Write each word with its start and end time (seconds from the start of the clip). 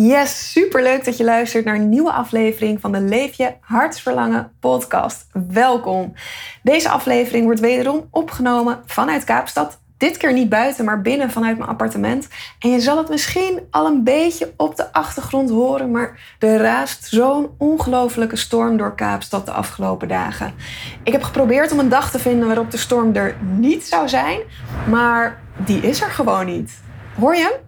Yes, 0.00 0.52
superleuk 0.52 1.04
dat 1.04 1.16
je 1.16 1.24
luistert 1.24 1.64
naar 1.64 1.74
een 1.74 1.88
nieuwe 1.88 2.12
aflevering 2.12 2.80
van 2.80 2.92
de 2.92 3.00
Leef 3.00 3.34
je 3.34 3.52
Hartsverlangen 3.60 4.52
podcast. 4.60 5.26
Welkom. 5.48 6.12
Deze 6.62 6.88
aflevering 6.88 7.44
wordt 7.44 7.60
wederom 7.60 8.08
opgenomen 8.10 8.82
vanuit 8.86 9.24
Kaapstad. 9.24 9.78
Dit 9.96 10.16
keer 10.16 10.32
niet 10.32 10.48
buiten, 10.48 10.84
maar 10.84 11.02
binnen 11.02 11.30
vanuit 11.30 11.58
mijn 11.58 11.70
appartement. 11.70 12.28
En 12.58 12.70
je 12.70 12.80
zal 12.80 12.96
het 12.96 13.08
misschien 13.08 13.60
al 13.70 13.86
een 13.86 14.04
beetje 14.04 14.52
op 14.56 14.76
de 14.76 14.92
achtergrond 14.92 15.50
horen, 15.50 15.90
maar 15.90 16.36
er 16.38 16.58
raast 16.58 17.06
zo'n 17.06 17.50
ongelofelijke 17.56 18.36
storm 18.36 18.76
door 18.76 18.94
Kaapstad 18.94 19.46
de 19.46 19.52
afgelopen 19.52 20.08
dagen. 20.08 20.54
Ik 21.02 21.12
heb 21.12 21.22
geprobeerd 21.22 21.72
om 21.72 21.78
een 21.78 21.88
dag 21.88 22.10
te 22.10 22.18
vinden 22.18 22.46
waarop 22.46 22.70
de 22.70 22.76
storm 22.76 23.14
er 23.14 23.36
niet 23.40 23.86
zou 23.86 24.08
zijn, 24.08 24.40
maar 24.88 25.40
die 25.56 25.80
is 25.80 26.00
er 26.00 26.10
gewoon 26.10 26.46
niet. 26.46 26.80
Hoor 27.18 27.34
je 27.34 27.42
hem? 27.42 27.66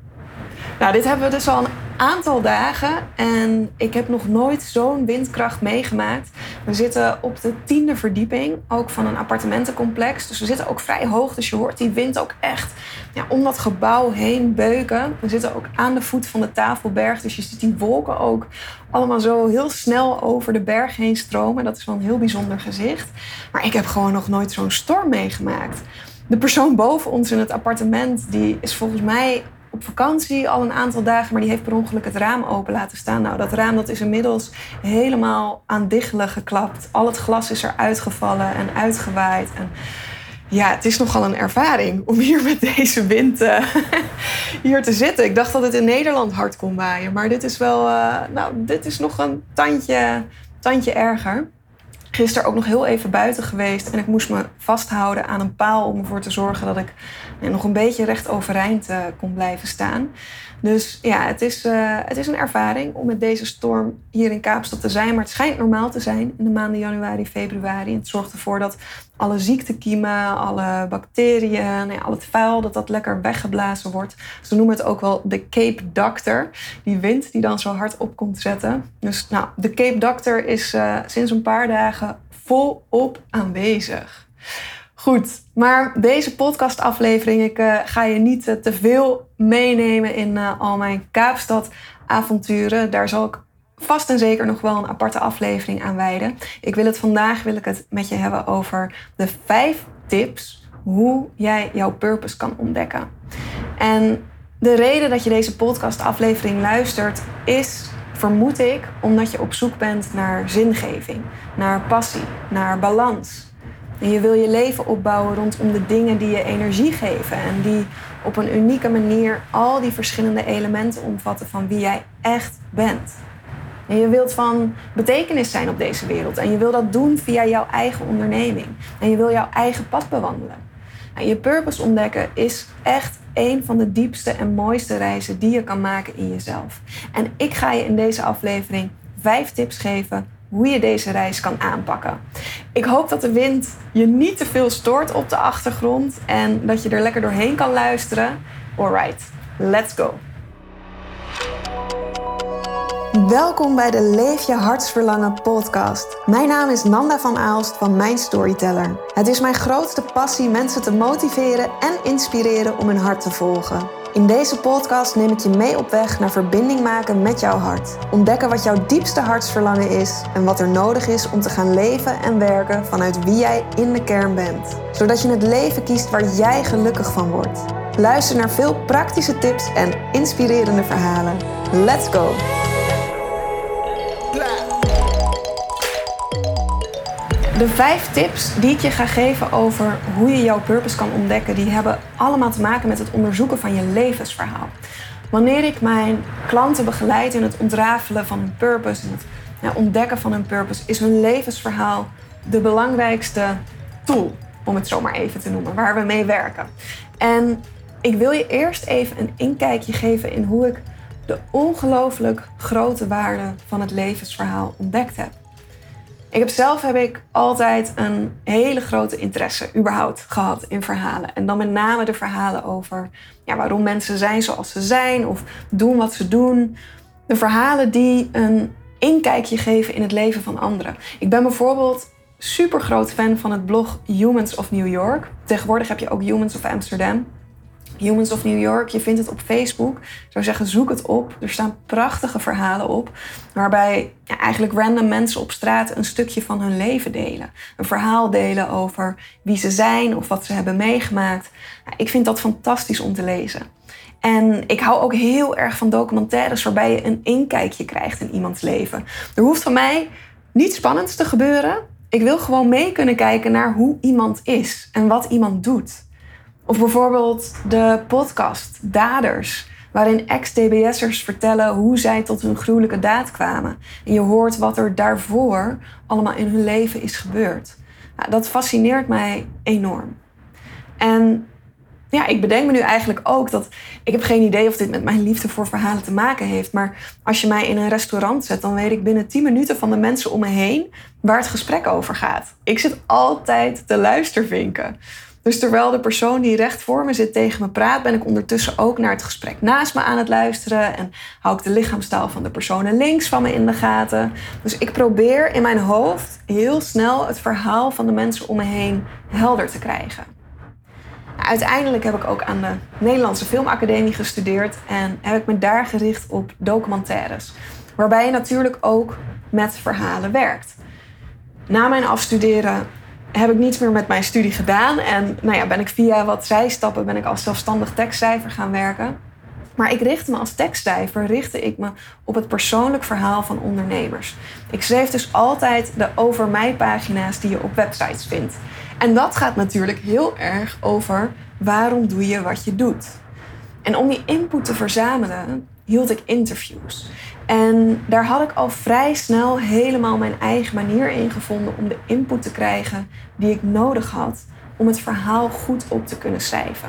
Nou, 0.79 0.93
dit 0.93 1.05
hebben 1.05 1.31
we 1.31 1.35
dus 1.35 1.49
al 1.49 1.59
een 1.59 1.89
aantal 2.01 2.41
dagen 2.41 3.09
en 3.16 3.70
ik 3.77 3.95
heb 3.95 4.09
nog 4.09 4.29
nooit 4.29 4.62
zo'n 4.62 5.06
windkracht 5.06 5.61
meegemaakt. 5.61 6.30
We 6.65 6.74
zitten 6.74 7.19
op 7.23 7.41
de 7.41 7.52
tiende 7.65 7.97
verdieping, 7.97 8.57
ook 8.69 8.91
van 8.91 9.07
een 9.07 9.16
appartementencomplex. 9.16 10.29
Dus 10.29 10.41
we 10.41 10.47
zitten 10.47 10.69
ook 10.69 10.80
vrij 10.80 11.07
hoog, 11.07 11.34
dus 11.34 11.51
je 11.51 11.57
hoort 11.57 11.79
die 11.79 11.91
wind 11.91 12.19
ook 12.19 12.34
echt 12.41 12.73
ja, 13.15 13.24
om 13.29 13.43
dat 13.43 13.59
gebouw 13.59 14.10
heen 14.10 14.55
beuken. 14.55 15.16
We 15.21 15.29
zitten 15.29 15.55
ook 15.55 15.65
aan 15.74 15.95
de 15.95 16.02
voet 16.02 16.27
van 16.27 16.41
de 16.41 16.52
Tafelberg, 16.52 17.21
dus 17.21 17.37
je 17.37 17.43
ziet 17.43 17.60
die 17.60 17.74
wolken 17.79 18.19
ook 18.19 18.46
allemaal 18.91 19.21
zo 19.21 19.48
heel 19.48 19.71
snel 19.71 20.23
over 20.23 20.52
de 20.52 20.60
berg 20.60 20.96
heen 20.96 21.16
stromen. 21.16 21.65
Dat 21.65 21.77
is 21.77 21.85
wel 21.85 21.95
een 21.95 22.02
heel 22.02 22.19
bijzonder 22.19 22.60
gezicht. 22.60 23.09
Maar 23.52 23.65
ik 23.65 23.73
heb 23.73 23.87
gewoon 23.87 24.12
nog 24.12 24.29
nooit 24.29 24.52
zo'n 24.52 24.71
storm 24.71 25.09
meegemaakt. 25.09 25.80
De 26.27 26.37
persoon 26.37 26.77
boven 26.77 27.10
ons 27.10 27.30
in 27.30 27.38
het 27.38 27.51
appartement, 27.51 28.27
die 28.30 28.59
is 28.60 28.74
volgens 28.74 29.01
mij 29.01 29.43
op 29.70 29.84
vakantie 29.84 30.48
al 30.48 30.62
een 30.62 30.73
aantal 30.73 31.02
dagen, 31.02 31.33
maar 31.33 31.41
die 31.41 31.51
heeft 31.51 31.62
per 31.62 31.74
ongeluk 31.74 32.05
het 32.05 32.16
raam 32.16 32.45
open 32.45 32.73
laten 32.73 32.97
staan. 32.97 33.23
Nou, 33.23 33.37
dat 33.37 33.52
raam 33.52 33.77
dat 33.77 33.88
is 33.88 34.01
inmiddels 34.01 34.51
helemaal 34.83 35.62
aan 35.66 35.88
diggelen 35.88 36.29
geklapt. 36.29 36.88
Al 36.90 37.07
het 37.07 37.16
glas 37.16 37.51
is 37.51 37.63
er 37.63 37.74
uitgevallen 37.76 38.54
en 38.54 38.74
uitgewaaid. 38.74 39.48
En 39.57 39.71
ja, 40.48 40.71
het 40.71 40.85
is 40.85 40.98
nogal 40.98 41.24
een 41.24 41.37
ervaring 41.37 42.07
om 42.07 42.18
hier 42.18 42.43
met 42.43 42.60
deze 42.60 43.07
wind 43.07 43.43
uh, 43.43 43.65
hier 44.63 44.82
te 44.82 44.93
zitten. 44.93 45.24
Ik 45.24 45.35
dacht 45.35 45.52
dat 45.52 45.63
het 45.63 45.74
in 45.74 45.85
Nederland 45.85 46.32
hard 46.32 46.57
kon 46.57 46.74
waaien, 46.74 47.13
maar 47.13 47.29
dit 47.29 47.43
is 47.43 47.59
wel, 47.59 47.88
uh, 47.88 48.16
nou, 48.32 48.52
dit 48.57 48.87
is 48.87 48.98
nog 48.98 49.18
een 49.18 49.43
tandje, 49.54 50.24
tandje 50.60 50.93
erger 50.93 51.48
gisteren 52.10 52.48
ook 52.48 52.54
nog 52.54 52.65
heel 52.65 52.87
even 52.87 53.10
buiten 53.10 53.43
geweest. 53.43 53.88
En 53.88 53.98
ik 53.98 54.07
moest 54.07 54.30
me 54.30 54.45
vasthouden 54.57 55.26
aan 55.26 55.41
een 55.41 55.54
paal 55.54 55.85
om 55.85 55.98
ervoor 55.98 56.21
te 56.21 56.30
zorgen 56.30 56.66
dat 56.66 56.76
ik 56.76 56.95
nog 57.41 57.65
een 57.65 57.73
beetje 57.73 58.05
recht 58.05 58.29
overeind 58.29 58.91
uh, 58.91 58.99
kon 59.19 59.35
blijven 59.35 59.69
staan. 59.69 60.10
Dus 60.60 60.99
ja, 61.02 61.27
het 61.27 61.43
is, 61.43 61.65
uh, 61.65 61.99
het 62.05 62.16
is 62.16 62.27
een 62.27 62.37
ervaring 62.37 62.95
om 62.95 63.07
met 63.07 63.21
deze 63.21 63.47
storm 63.47 63.99
hier 64.10 64.31
in 64.31 64.41
Kaapstad 64.41 64.81
te 64.81 64.88
zijn. 64.88 65.09
Maar 65.09 65.25
het 65.25 65.32
schijnt 65.32 65.59
normaal 65.59 65.91
te 65.91 66.00
zijn 66.00 66.34
in 66.38 66.44
de 66.44 66.50
maanden 66.50 66.78
januari, 66.78 67.27
februari. 67.27 67.93
En 67.93 67.99
het 67.99 68.09
zorgt 68.09 68.32
ervoor 68.32 68.59
dat 68.59 68.77
alle 69.16 69.38
ziektekiemen, 69.38 70.37
alle 70.37 70.87
bacteriën, 70.88 71.87
nou 71.87 72.00
al 72.00 72.10
het 72.10 72.25
vuil, 72.25 72.60
dat 72.60 72.75
dat 72.75 72.88
lekker 72.88 73.21
weggeblazen 73.21 73.91
wordt. 73.91 74.16
Ze 74.43 74.54
noemen 74.54 74.77
het 74.77 74.84
ook 74.84 75.00
wel 75.00 75.21
de 75.25 75.49
Cape 75.49 75.93
Doctor. 75.93 76.50
Die 76.82 76.99
wind 76.99 77.32
die 77.32 77.41
dan 77.41 77.59
zo 77.59 77.75
hard 77.75 77.97
op 77.97 78.16
komt 78.16 78.38
zetten. 78.38 78.84
Dus 78.99 79.28
nou, 79.28 79.47
de 79.56 79.71
Cape 79.71 79.99
Doctor 79.99 80.47
is 80.47 80.75
uh, 80.75 80.99
sinds 81.06 81.31
een 81.31 81.43
paar 81.43 81.69
dagen 81.69 82.19
volop 82.31 83.21
aanwezig. 83.31 84.28
Goed, 85.00 85.43
maar 85.54 86.00
deze 86.00 86.34
podcastaflevering, 86.34 87.43
ik 87.43 87.59
uh, 87.59 87.78
ga 87.84 88.04
je 88.04 88.19
niet 88.19 88.48
uh, 88.48 88.54
te 88.54 88.72
veel 88.72 89.28
meenemen 89.37 90.15
in 90.15 90.37
uh, 90.37 90.60
al 90.60 90.76
mijn 90.76 91.09
Kaapstad-avonturen. 91.10 92.91
Daar 92.91 93.09
zal 93.09 93.25
ik 93.25 93.42
vast 93.76 94.10
en 94.10 94.19
zeker 94.19 94.47
nog 94.47 94.60
wel 94.60 94.76
een 94.76 94.88
aparte 94.88 95.19
aflevering 95.19 95.82
aan 95.82 95.97
wijden. 95.97 96.38
Ik 96.60 96.75
wil 96.75 96.84
het 96.84 96.98
vandaag 96.98 97.42
wil 97.42 97.56
ik 97.56 97.65
het 97.65 97.87
met 97.91 98.09
je 98.09 98.15
hebben 98.15 98.47
over 98.47 99.10
de 99.16 99.28
vijf 99.44 99.86
tips 100.06 100.69
hoe 100.82 101.28
jij 101.34 101.70
jouw 101.72 101.92
purpose 101.92 102.36
kan 102.36 102.54
ontdekken. 102.56 103.10
En 103.78 104.25
de 104.58 104.75
reden 104.75 105.10
dat 105.10 105.25
je 105.25 105.30
deze 105.30 105.56
podcastaflevering 105.56 106.60
luistert 106.60 107.22
is, 107.44 107.91
vermoed 108.12 108.58
ik, 108.58 108.88
omdat 109.02 109.30
je 109.30 109.41
op 109.41 109.52
zoek 109.52 109.78
bent 109.78 110.14
naar 110.14 110.48
zingeving, 110.48 111.22
naar 111.56 111.80
passie, 111.80 112.25
naar 112.50 112.78
balans 112.78 113.50
en 114.00 114.11
je 114.11 114.21
wil 114.21 114.33
je 114.33 114.49
leven 114.49 114.87
opbouwen 114.87 115.34
rondom 115.34 115.72
de 115.72 115.87
dingen 115.87 116.19
die 116.19 116.31
je 116.31 116.44
energie 116.44 116.93
geven. 116.93 117.37
En 117.37 117.62
die 117.62 117.87
op 118.25 118.37
een 118.37 118.56
unieke 118.56 118.88
manier 118.88 119.41
al 119.50 119.81
die 119.81 119.93
verschillende 119.93 120.44
elementen 120.44 121.03
omvatten 121.03 121.49
van 121.49 121.69
wie 121.69 121.78
jij 121.78 122.03
echt 122.21 122.59
bent. 122.71 123.15
En 123.87 123.97
je 123.97 124.09
wilt 124.09 124.33
van 124.33 124.75
betekenis 124.93 125.50
zijn 125.50 125.69
op 125.69 125.78
deze 125.78 126.06
wereld. 126.06 126.38
En 126.38 126.50
je 126.50 126.59
wil 126.59 126.71
dat 126.71 126.93
doen 126.93 127.19
via 127.19 127.47
jouw 127.47 127.66
eigen 127.71 128.06
onderneming. 128.06 128.66
En 129.00 129.11
je 129.11 129.16
wil 129.16 129.31
jouw 129.31 129.49
eigen 129.53 129.88
pad 129.88 130.09
bewandelen. 130.09 130.56
En 131.15 131.27
je 131.27 131.37
purpose 131.37 131.82
ontdekken 131.82 132.28
is 132.34 132.67
echt 132.82 133.19
een 133.34 133.65
van 133.65 133.78
de 133.78 133.93
diepste 133.93 134.31
en 134.31 134.55
mooiste 134.55 134.97
reizen 134.97 135.38
die 135.38 135.50
je 135.50 135.65
kan 135.65 135.81
maken 135.81 136.17
in 136.17 136.28
jezelf. 136.28 136.81
En 137.12 137.32
ik 137.37 137.55
ga 137.55 137.72
je 137.72 137.84
in 137.84 137.97
deze 137.97 138.22
aflevering 138.22 138.91
vijf 139.21 139.50
tips 139.53 139.78
geven 139.78 140.27
hoe 140.50 140.69
je 140.69 140.81
deze 140.81 141.11
reis 141.11 141.41
kan 141.41 141.61
aanpakken. 141.61 142.21
Ik 142.72 142.84
hoop 142.84 143.09
dat 143.09 143.21
de 143.21 143.33
wind 143.33 143.69
je 143.93 144.06
niet 144.06 144.37
te 144.37 144.47
veel 144.47 144.71
stoort 144.71 145.12
op 145.12 145.28
de 145.28 145.37
achtergrond 145.37 146.19
en 146.27 146.66
dat 146.66 146.83
je 146.83 146.88
er 146.88 147.03
lekker 147.03 147.21
doorheen 147.21 147.55
kan 147.55 147.72
luisteren. 147.72 148.38
Alright, 148.77 149.22
let's 149.59 149.93
go. 149.93 150.15
Welkom 153.28 153.75
bij 153.77 153.91
de 153.91 154.00
Leef 154.00 154.47
je 154.47 154.55
hartsverlangen 154.55 155.43
podcast. 155.43 156.19
Mijn 156.27 156.49
naam 156.49 156.71
is 156.71 156.82
Nanda 156.82 157.19
van 157.19 157.38
Aalst 157.38 157.77
van 157.77 157.97
Mijn 157.97 158.19
Storyteller. 158.19 158.97
Het 159.15 159.28
is 159.28 159.41
mijn 159.41 159.55
grootste 159.55 160.03
passie 160.03 160.49
mensen 160.49 160.82
te 160.82 160.93
motiveren 160.93 161.71
en 161.81 162.11
inspireren 162.11 162.78
om 162.78 162.87
hun 162.87 162.97
hart 162.97 163.21
te 163.21 163.31
volgen. 163.31 164.00
In 164.12 164.26
deze 164.26 164.56
podcast 164.56 165.16
neem 165.16 165.31
ik 165.31 165.38
je 165.38 165.48
mee 165.48 165.78
op 165.78 165.91
weg 165.91 166.21
naar 166.21 166.31
verbinding 166.31 166.81
maken 166.81 167.22
met 167.22 167.41
jouw 167.41 167.59
hart. 167.59 167.97
Ontdekken 168.10 168.48
wat 168.48 168.62
jouw 168.62 168.87
diepste 168.87 169.21
hartsverlangen 169.21 169.91
is 169.91 170.22
en 170.34 170.44
wat 170.44 170.60
er 170.60 170.69
nodig 170.69 171.09
is 171.09 171.31
om 171.31 171.41
te 171.41 171.50
gaan 171.50 171.75
leven 171.75 172.22
en 172.22 172.38
werken 172.38 172.87
vanuit 172.87 173.25
wie 173.25 173.38
jij 173.38 173.65
in 173.76 173.93
de 173.93 174.04
kern 174.04 174.34
bent. 174.34 174.76
Zodat 174.93 175.22
je 175.22 175.28
het 175.28 175.43
leven 175.43 175.82
kiest 175.82 176.10
waar 176.10 176.25
jij 176.25 176.65
gelukkig 176.65 177.12
van 177.12 177.31
wordt. 177.31 177.60
Luister 177.97 178.37
naar 178.37 178.50
veel 178.50 178.75
praktische 178.87 179.38
tips 179.38 179.72
en 179.75 179.93
inspirerende 180.12 180.84
verhalen. 180.84 181.37
Let's 181.72 182.09
go! 182.09 182.28
De 187.60 187.69
vijf 187.69 188.12
tips 188.12 188.60
die 188.60 188.71
ik 188.71 188.81
je 188.81 188.91
ga 188.91 189.06
geven 189.06 189.53
over 189.53 189.98
hoe 190.16 190.31
je 190.31 190.43
jouw 190.43 190.60
purpose 190.60 190.97
kan 190.97 191.12
ontdekken, 191.12 191.54
die 191.54 191.71
hebben 191.71 191.98
allemaal 192.16 192.50
te 192.50 192.60
maken 192.60 192.88
met 192.88 192.98
het 192.98 193.10
onderzoeken 193.10 193.59
van 193.59 193.75
je 193.75 193.82
levensverhaal. 193.82 194.69
Wanneer 195.31 195.65
ik 195.65 195.81
mijn 195.81 196.25
klanten 196.47 196.84
begeleid 196.84 197.34
in 197.34 197.43
het 197.43 197.56
ontrafelen 197.56 198.26
van 198.26 198.38
hun 198.38 198.54
purpose, 198.56 199.06
in 199.06 199.12
het 199.12 199.25
ja, 199.60 199.72
ontdekken 199.75 200.19
van 200.19 200.32
hun 200.32 200.47
purpose, 200.47 200.82
is 200.87 200.99
hun 200.99 201.20
levensverhaal 201.20 202.09
de 202.50 202.60
belangrijkste 202.60 203.47
tool, 204.04 204.37
om 204.65 204.75
het 204.75 204.88
zo 204.88 205.00
maar 205.00 205.15
even 205.15 205.41
te 205.41 205.50
noemen, 205.50 205.75
waar 205.75 205.94
we 205.94 206.00
mee 206.00 206.25
werken. 206.25 206.66
En 207.19 207.65
ik 208.00 208.15
wil 208.15 208.31
je 208.31 208.47
eerst 208.47 208.84
even 208.84 209.19
een 209.19 209.32
inkijkje 209.37 209.93
geven 209.93 210.32
in 210.32 210.44
hoe 210.44 210.66
ik 210.66 210.82
de 211.26 211.38
ongelooflijk 211.50 212.49
grote 212.56 213.06
waarde 213.06 213.53
van 213.66 213.81
het 213.81 213.91
levensverhaal 213.91 214.75
ontdekt 214.76 215.16
heb. 215.16 215.39
Ik 216.30 216.38
heb 216.38 216.48
zelf 216.48 216.82
heb 216.82 216.96
ik 216.96 217.22
altijd 217.32 217.92
een 217.94 218.32
hele 218.44 218.80
grote 218.80 219.16
interesse 219.16 219.70
überhaupt 219.76 220.26
gehad 220.28 220.64
in 220.68 220.82
verhalen. 220.82 221.34
En 221.34 221.46
dan 221.46 221.56
met 221.56 221.70
name 221.70 222.04
de 222.04 222.14
verhalen 222.14 222.64
over 222.64 223.10
ja, 223.44 223.56
waarom 223.56 223.82
mensen 223.82 224.18
zijn 224.18 224.42
zoals 224.42 224.70
ze 224.70 224.80
zijn 224.80 225.26
of 225.26 225.42
doen 225.70 225.96
wat 225.96 226.14
ze 226.14 226.28
doen. 226.28 226.76
De 227.26 227.36
verhalen 227.36 227.90
die 227.90 228.28
een 228.32 228.72
inkijkje 228.99 229.58
geven 229.58 229.94
in 229.94 230.02
het 230.02 230.12
leven 230.12 230.43
van 230.43 230.58
anderen. 230.58 230.96
Ik 231.19 231.31
ben 231.31 231.43
bijvoorbeeld 231.43 232.08
super 232.38 232.81
groot 232.81 233.12
fan 233.12 233.38
van 233.38 233.52
het 233.52 233.66
blog 233.66 234.00
Humans 234.06 234.55
of 234.55 234.70
New 234.70 234.87
York. 234.87 235.31
Tegenwoordig 235.44 235.88
heb 235.88 235.99
je 235.99 236.10
ook 236.10 236.22
Humans 236.22 236.55
of 236.55 236.64
Amsterdam. 236.64 237.26
Humans 238.00 238.32
of 238.32 238.44
New 238.44 238.61
York. 238.61 238.88
Je 238.88 239.00
vindt 239.00 239.19
het 239.19 239.29
op 239.29 239.41
Facebook. 239.41 239.97
Ik 239.99 240.26
zou 240.29 240.44
zeggen, 240.44 240.67
zoek 240.67 240.88
het 240.88 241.02
op. 241.02 241.37
Er 241.41 241.49
staan 241.49 241.76
prachtige 241.87 242.38
verhalen 242.38 242.88
op. 242.88 243.11
Waarbij 243.55 244.12
ja, 244.25 244.38
eigenlijk 244.38 244.73
random 244.73 245.08
mensen 245.08 245.41
op 245.41 245.52
straat 245.52 245.97
een 245.97 246.05
stukje 246.05 246.43
van 246.43 246.61
hun 246.61 246.76
leven 246.76 247.12
delen. 247.12 247.50
Een 247.76 247.85
verhaal 247.85 248.31
delen 248.31 248.69
over 248.69 249.38
wie 249.43 249.56
ze 249.56 249.70
zijn 249.70 250.17
of 250.17 250.29
wat 250.29 250.44
ze 250.44 250.52
hebben 250.52 250.76
meegemaakt. 250.76 251.50
Ja, 251.85 251.93
ik 251.97 252.08
vind 252.08 252.25
dat 252.25 252.41
fantastisch 252.41 253.00
om 253.00 253.14
te 253.14 253.23
lezen. 253.23 253.62
En 254.20 254.64
ik 254.67 254.81
hou 254.81 255.00
ook 255.00 255.14
heel 255.14 255.56
erg 255.56 255.76
van 255.76 255.91
documentaires 255.91 256.62
waarbij 256.62 256.91
je 256.93 257.05
een 257.05 257.20
inkijkje 257.23 257.85
krijgt 257.85 258.20
in 258.20 258.35
iemands 258.35 258.61
leven. 258.61 259.05
Er 259.35 259.43
hoeft 259.43 259.62
van 259.62 259.73
mij 259.73 260.08
niets 260.53 260.76
spannends 260.76 261.17
te 261.17 261.25
gebeuren. 261.25 261.79
Ik 262.08 262.23
wil 262.23 262.38
gewoon 262.38 262.69
mee 262.69 262.93
kunnen 262.93 263.17
kijken 263.17 263.53
naar 263.53 263.75
hoe 263.75 263.99
iemand 264.00 264.41
is 264.44 264.88
en 264.93 265.08
wat 265.08 265.25
iemand 265.25 265.64
doet. 265.64 266.08
Of 266.70 266.78
bijvoorbeeld 266.78 267.55
de 267.69 268.00
podcast 268.06 268.78
Daders. 268.82 269.69
waarin 269.93 270.28
ex-TBS'ers 270.28 271.22
vertellen 271.22 271.75
hoe 271.75 271.99
zij 271.99 272.22
tot 272.22 272.43
hun 272.43 272.56
gruwelijke 272.56 272.99
daad 272.99 273.31
kwamen. 273.31 273.78
En 274.05 274.12
je 274.12 274.20
hoort 274.20 274.58
wat 274.58 274.78
er 274.78 274.94
daarvoor 274.94 275.78
allemaal 276.06 276.34
in 276.34 276.46
hun 276.46 276.64
leven 276.64 277.02
is 277.02 277.17
gebeurd. 277.17 277.76
Nou, 278.17 278.31
dat 278.31 278.49
fascineert 278.49 279.08
mij 279.08 279.46
enorm. 279.62 280.17
En 280.96 281.46
ja, 282.11 282.26
ik 282.26 282.40
bedenk 282.40 282.67
me 282.67 282.72
nu 282.72 282.78
eigenlijk 282.78 283.20
ook 283.22 283.50
dat 283.50 283.69
ik 284.05 284.12
heb 284.12 284.22
geen 284.22 284.43
idee 284.43 284.69
of 284.69 284.76
dit 284.76 284.90
met 284.90 285.05
mijn 285.05 285.22
liefde 285.22 285.49
voor 285.49 285.67
verhalen 285.67 286.02
te 286.02 286.12
maken 286.12 286.46
heeft. 286.46 286.72
Maar 286.72 287.19
als 287.22 287.40
je 287.40 287.46
mij 287.46 287.67
in 287.67 287.76
een 287.76 287.88
restaurant 287.88 288.44
zet, 288.44 288.62
dan 288.62 288.75
weet 288.75 288.93
ik 288.93 289.05
binnen 289.05 289.26
10 289.26 289.43
minuten 289.43 289.76
van 289.76 289.90
de 289.90 289.96
mensen 289.96 290.31
om 290.31 290.40
me 290.40 290.49
heen 290.49 290.94
waar 291.20 291.38
het 291.38 291.46
gesprek 291.46 291.87
over 291.87 292.14
gaat. 292.14 292.55
Ik 292.64 292.78
zit 292.78 293.00
altijd 293.06 293.87
te 293.87 293.96
luistervinken. 293.96 294.96
Dus 295.42 295.58
terwijl 295.58 295.90
de 295.90 296.00
persoon 296.00 296.40
die 296.40 296.56
recht 296.56 296.82
voor 296.82 297.04
me 297.04 297.12
zit 297.12 297.32
tegen 297.32 297.62
me 297.62 297.69
praat, 297.69 298.02
ben 298.02 298.14
ik 298.14 298.26
ondertussen 298.26 298.78
ook 298.78 298.98
naar 298.98 299.10
het 299.10 299.22
gesprek 299.22 299.56
naast 299.60 299.94
me 299.94 300.02
aan 300.02 300.19
het 300.19 300.28
luisteren. 300.28 300.96
En 300.96 301.12
hou 301.40 301.56
ik 301.56 301.62
de 301.62 301.70
lichaamstaal 301.70 302.28
van 302.28 302.42
de 302.42 302.50
personen 302.50 302.96
links 302.96 303.28
van 303.28 303.42
me 303.42 303.54
in 303.54 303.66
de 303.66 303.72
gaten. 303.72 304.32
Dus 304.62 304.78
ik 304.78 304.92
probeer 304.92 305.54
in 305.54 305.62
mijn 305.62 305.78
hoofd 305.78 306.40
heel 306.46 306.81
snel 306.81 307.26
het 307.26 307.38
verhaal 307.38 307.90
van 307.90 308.06
de 308.06 308.12
mensen 308.12 308.48
om 308.48 308.56
me 308.56 308.62
heen 308.62 309.04
helder 309.28 309.70
te 309.70 309.78
krijgen. 309.78 310.25
Uiteindelijk 311.37 312.04
heb 312.04 312.14
ik 312.14 312.25
ook 312.25 312.43
aan 312.43 312.60
de 312.60 313.04
Nederlandse 313.04 313.44
Filmacademie 313.44 314.12
gestudeerd 314.12 314.76
en 314.88 315.19
heb 315.20 315.40
ik 315.40 315.46
me 315.46 315.58
daar 315.58 315.86
gericht 315.86 316.26
op 316.28 316.52
documentaires. 316.56 317.52
Waarbij 317.94 318.25
je 318.25 318.31
natuurlijk 318.31 318.76
ook 318.81 319.16
met 319.50 319.78
verhalen 319.78 320.32
werkt. 320.32 320.75
Na 321.66 321.88
mijn 321.88 322.04
afstuderen 322.04 322.86
heb 323.32 323.50
ik 323.50 323.59
niets 323.59 323.79
meer 323.79 323.91
met 323.91 324.09
mijn 324.09 324.25
studie 324.25 324.53
gedaan. 324.53 324.99
En 324.99 325.38
nou 325.43 325.56
ja, 325.56 325.67
ben 325.67 325.81
ik 325.81 325.88
via 325.88 326.25
wat 326.25 326.47
zijstappen 326.47 327.05
ben 327.05 327.17
ik 327.17 327.25
als 327.25 327.43
zelfstandig 327.43 327.91
tekstcijfer 327.94 328.50
gaan 328.50 328.71
werken. 328.71 329.19
Maar 329.75 329.93
ik 329.93 330.00
richtte 330.00 330.31
me 330.31 330.37
als 330.37 330.53
tekstcijfer 330.53 331.27
richtte 331.27 331.61
ik 331.61 331.79
me 331.79 331.91
op 332.25 332.35
het 332.35 332.49
persoonlijk 332.49 333.05
verhaal 333.05 333.43
van 333.43 333.61
ondernemers. 333.61 334.35
Ik 334.71 334.82
schreef 334.82 335.11
dus 335.11 335.32
altijd 335.32 335.93
de 335.97 336.09
over 336.15 336.49
mij 336.49 336.75
pagina's 336.75 337.41
die 337.41 337.50
je 337.50 337.62
op 337.62 337.75
websites 337.75 338.27
vindt. 338.27 338.55
En 338.99 339.15
dat 339.15 339.37
gaat 339.37 339.56
natuurlijk 339.56 339.99
heel 339.99 340.38
erg 340.38 340.77
over 340.81 341.32
waarom 341.56 342.09
doe 342.09 342.29
je 342.29 342.43
wat 342.43 342.65
je 342.65 342.75
doet. 342.75 343.06
En 343.82 343.97
om 343.97 344.09
die 344.09 344.23
input 344.25 344.65
te 344.65 344.75
verzamelen, 344.75 345.69
hield 345.90 346.10
ik 346.10 346.22
interviews. 346.25 347.10
En 347.46 348.04
daar 348.06 348.26
had 348.26 348.42
ik 348.42 348.52
al 348.52 348.70
vrij 348.70 349.14
snel 349.14 349.58
helemaal 349.58 350.16
mijn 350.16 350.40
eigen 350.40 350.75
manier 350.75 351.10
in 351.10 351.31
gevonden 351.31 351.75
om 351.78 351.88
de 351.88 351.96
input 352.06 352.42
te 352.42 352.52
krijgen 352.52 353.08
die 353.37 353.50
ik 353.50 353.62
nodig 353.62 354.10
had 354.10 354.44
om 354.76 354.87
het 354.87 355.00
verhaal 355.00 355.48
goed 355.48 355.84
op 355.88 356.06
te 356.06 356.19
kunnen 356.19 356.40
schrijven. 356.40 356.88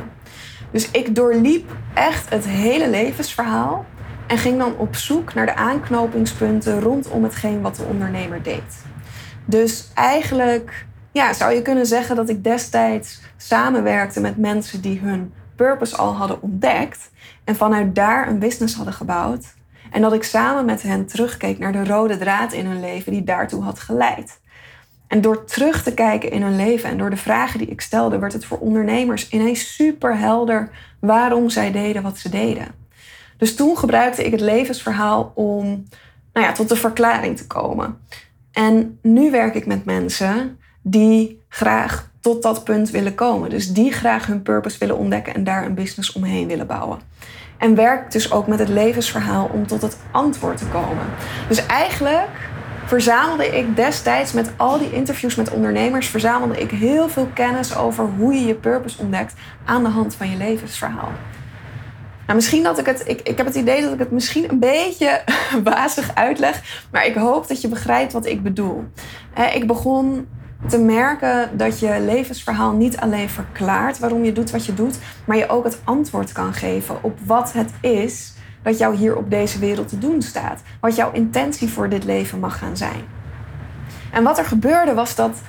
Dus 0.71 0.91
ik 0.91 1.15
doorliep 1.15 1.71
echt 1.93 2.29
het 2.29 2.45
hele 2.45 2.89
levensverhaal 2.89 3.85
en 4.27 4.37
ging 4.37 4.57
dan 4.57 4.77
op 4.77 4.95
zoek 4.95 5.33
naar 5.33 5.45
de 5.45 5.55
aanknopingspunten 5.55 6.79
rondom 6.79 7.23
hetgeen 7.23 7.61
wat 7.61 7.75
de 7.75 7.83
ondernemer 7.83 8.43
deed. 8.43 8.85
Dus 9.45 9.89
eigenlijk 9.93 10.85
ja, 11.11 11.33
zou 11.33 11.53
je 11.53 11.61
kunnen 11.61 11.85
zeggen 11.85 12.15
dat 12.15 12.29
ik 12.29 12.43
destijds 12.43 13.21
samenwerkte 13.37 14.21
met 14.21 14.37
mensen 14.37 14.81
die 14.81 14.99
hun 14.99 15.33
purpose 15.55 15.97
al 15.97 16.15
hadden 16.15 16.41
ontdekt 16.41 17.10
en 17.43 17.55
vanuit 17.55 17.95
daar 17.95 18.27
een 18.27 18.39
business 18.39 18.75
hadden 18.75 18.93
gebouwd. 18.93 19.53
En 19.91 20.01
dat 20.01 20.13
ik 20.13 20.23
samen 20.23 20.65
met 20.65 20.81
hen 20.81 21.05
terugkeek 21.05 21.59
naar 21.59 21.71
de 21.71 21.85
rode 21.85 22.17
draad 22.17 22.53
in 22.53 22.65
hun 22.65 22.79
leven 22.79 23.11
die 23.11 23.23
daartoe 23.23 23.63
had 23.63 23.79
geleid. 23.79 24.39
En 25.07 25.21
door 25.21 25.45
terug 25.45 25.83
te 25.83 25.93
kijken 25.93 26.31
in 26.31 26.41
hun 26.41 26.55
leven 26.55 26.89
en 26.89 26.97
door 26.97 27.09
de 27.09 27.17
vragen 27.17 27.59
die 27.59 27.67
ik 27.67 27.81
stelde, 27.81 28.19
werd 28.19 28.33
het 28.33 28.45
voor 28.45 28.57
ondernemers 28.57 29.29
ineens 29.29 29.75
super 29.75 30.17
helder 30.17 30.69
waarom 30.99 31.49
zij 31.49 31.71
deden 31.71 32.03
wat 32.03 32.17
ze 32.17 32.29
deden. 32.29 32.67
Dus 33.37 33.55
toen 33.55 33.77
gebruikte 33.77 34.23
ik 34.23 34.31
het 34.31 34.41
levensverhaal 34.41 35.31
om 35.35 35.65
nou 36.33 36.45
ja, 36.45 36.51
tot 36.51 36.69
de 36.69 36.75
verklaring 36.75 37.37
te 37.37 37.47
komen. 37.47 37.97
En 38.51 38.99
nu 39.01 39.31
werk 39.31 39.55
ik 39.55 39.65
met 39.65 39.85
mensen 39.85 40.59
die 40.81 41.41
graag 41.49 42.10
tot 42.21 42.41
dat 42.41 42.63
punt 42.63 42.89
willen 42.89 43.15
komen. 43.15 43.49
Dus 43.49 43.73
die 43.73 43.91
graag 43.91 44.25
hun 44.25 44.41
purpose 44.41 44.77
willen 44.77 44.97
ontdekken 44.97 45.33
en 45.33 45.43
daar 45.43 45.65
een 45.65 45.73
business 45.73 46.11
omheen 46.11 46.47
willen 46.47 46.67
bouwen. 46.67 46.99
En 47.57 47.75
werk 47.75 48.11
dus 48.11 48.31
ook 48.31 48.47
met 48.47 48.59
het 48.59 48.69
levensverhaal 48.69 49.49
om 49.53 49.67
tot 49.67 49.81
het 49.81 49.97
antwoord 50.11 50.57
te 50.57 50.65
komen. 50.65 51.05
Dus 51.47 51.65
eigenlijk 51.65 52.49
verzamelde 52.85 53.57
ik 53.57 53.75
destijds 53.75 54.33
met 54.33 54.51
al 54.57 54.77
die 54.77 54.91
interviews 54.91 55.35
met 55.35 55.51
ondernemers, 55.51 56.07
verzamelde 56.07 56.59
ik 56.59 56.71
heel 56.71 57.09
veel 57.09 57.29
kennis 57.33 57.75
over 57.75 58.05
hoe 58.17 58.33
je 58.33 58.45
je 58.45 58.55
purpose 58.55 59.01
ontdekt 59.01 59.33
aan 59.65 59.83
de 59.83 59.89
hand 59.89 60.15
van 60.15 60.29
je 60.29 60.37
levensverhaal. 60.37 61.09
Nou, 62.25 62.43
misschien 62.43 62.63
dat 62.63 62.79
ik 62.79 62.85
het. 62.85 63.03
Ik, 63.05 63.21
ik 63.21 63.37
heb 63.37 63.45
het 63.45 63.55
idee 63.55 63.81
dat 63.81 63.93
ik 63.93 63.99
het 63.99 64.11
misschien 64.11 64.49
een 64.49 64.59
beetje 64.59 65.21
wazig 65.63 66.15
uitleg. 66.15 66.85
Maar 66.91 67.05
ik 67.05 67.15
hoop 67.15 67.47
dat 67.47 67.61
je 67.61 67.67
begrijpt 67.67 68.13
wat 68.13 68.25
ik 68.25 68.43
bedoel. 68.43 68.83
Ik 69.53 69.67
begon 69.67 70.27
te 70.67 70.77
merken 70.77 71.57
dat 71.57 71.79
je 71.79 72.01
levensverhaal 72.05 72.71
niet 72.71 72.97
alleen 72.97 73.29
verklaart 73.29 73.99
waarom 73.99 74.23
je 74.23 74.33
doet 74.33 74.51
wat 74.51 74.65
je 74.65 74.73
doet, 74.73 74.99
maar 75.25 75.37
je 75.37 75.49
ook 75.49 75.63
het 75.63 75.79
antwoord 75.83 76.31
kan 76.31 76.53
geven 76.53 77.03
op 77.03 77.19
wat 77.25 77.53
het 77.53 77.71
is 77.81 78.33
dat 78.63 78.77
jou 78.77 78.95
hier 78.95 79.15
op 79.15 79.29
deze 79.29 79.59
wereld 79.59 79.87
te 79.87 79.97
doen 79.97 80.21
staat. 80.21 80.61
Wat 80.79 80.95
jouw 80.95 81.11
intentie 81.11 81.69
voor 81.69 81.89
dit 81.89 82.03
leven 82.03 82.39
mag 82.39 82.57
gaan 82.57 82.77
zijn. 82.77 83.03
En 84.11 84.23
wat 84.23 84.37
er 84.37 84.45
gebeurde 84.45 84.93
was 84.93 85.15
dat 85.15 85.41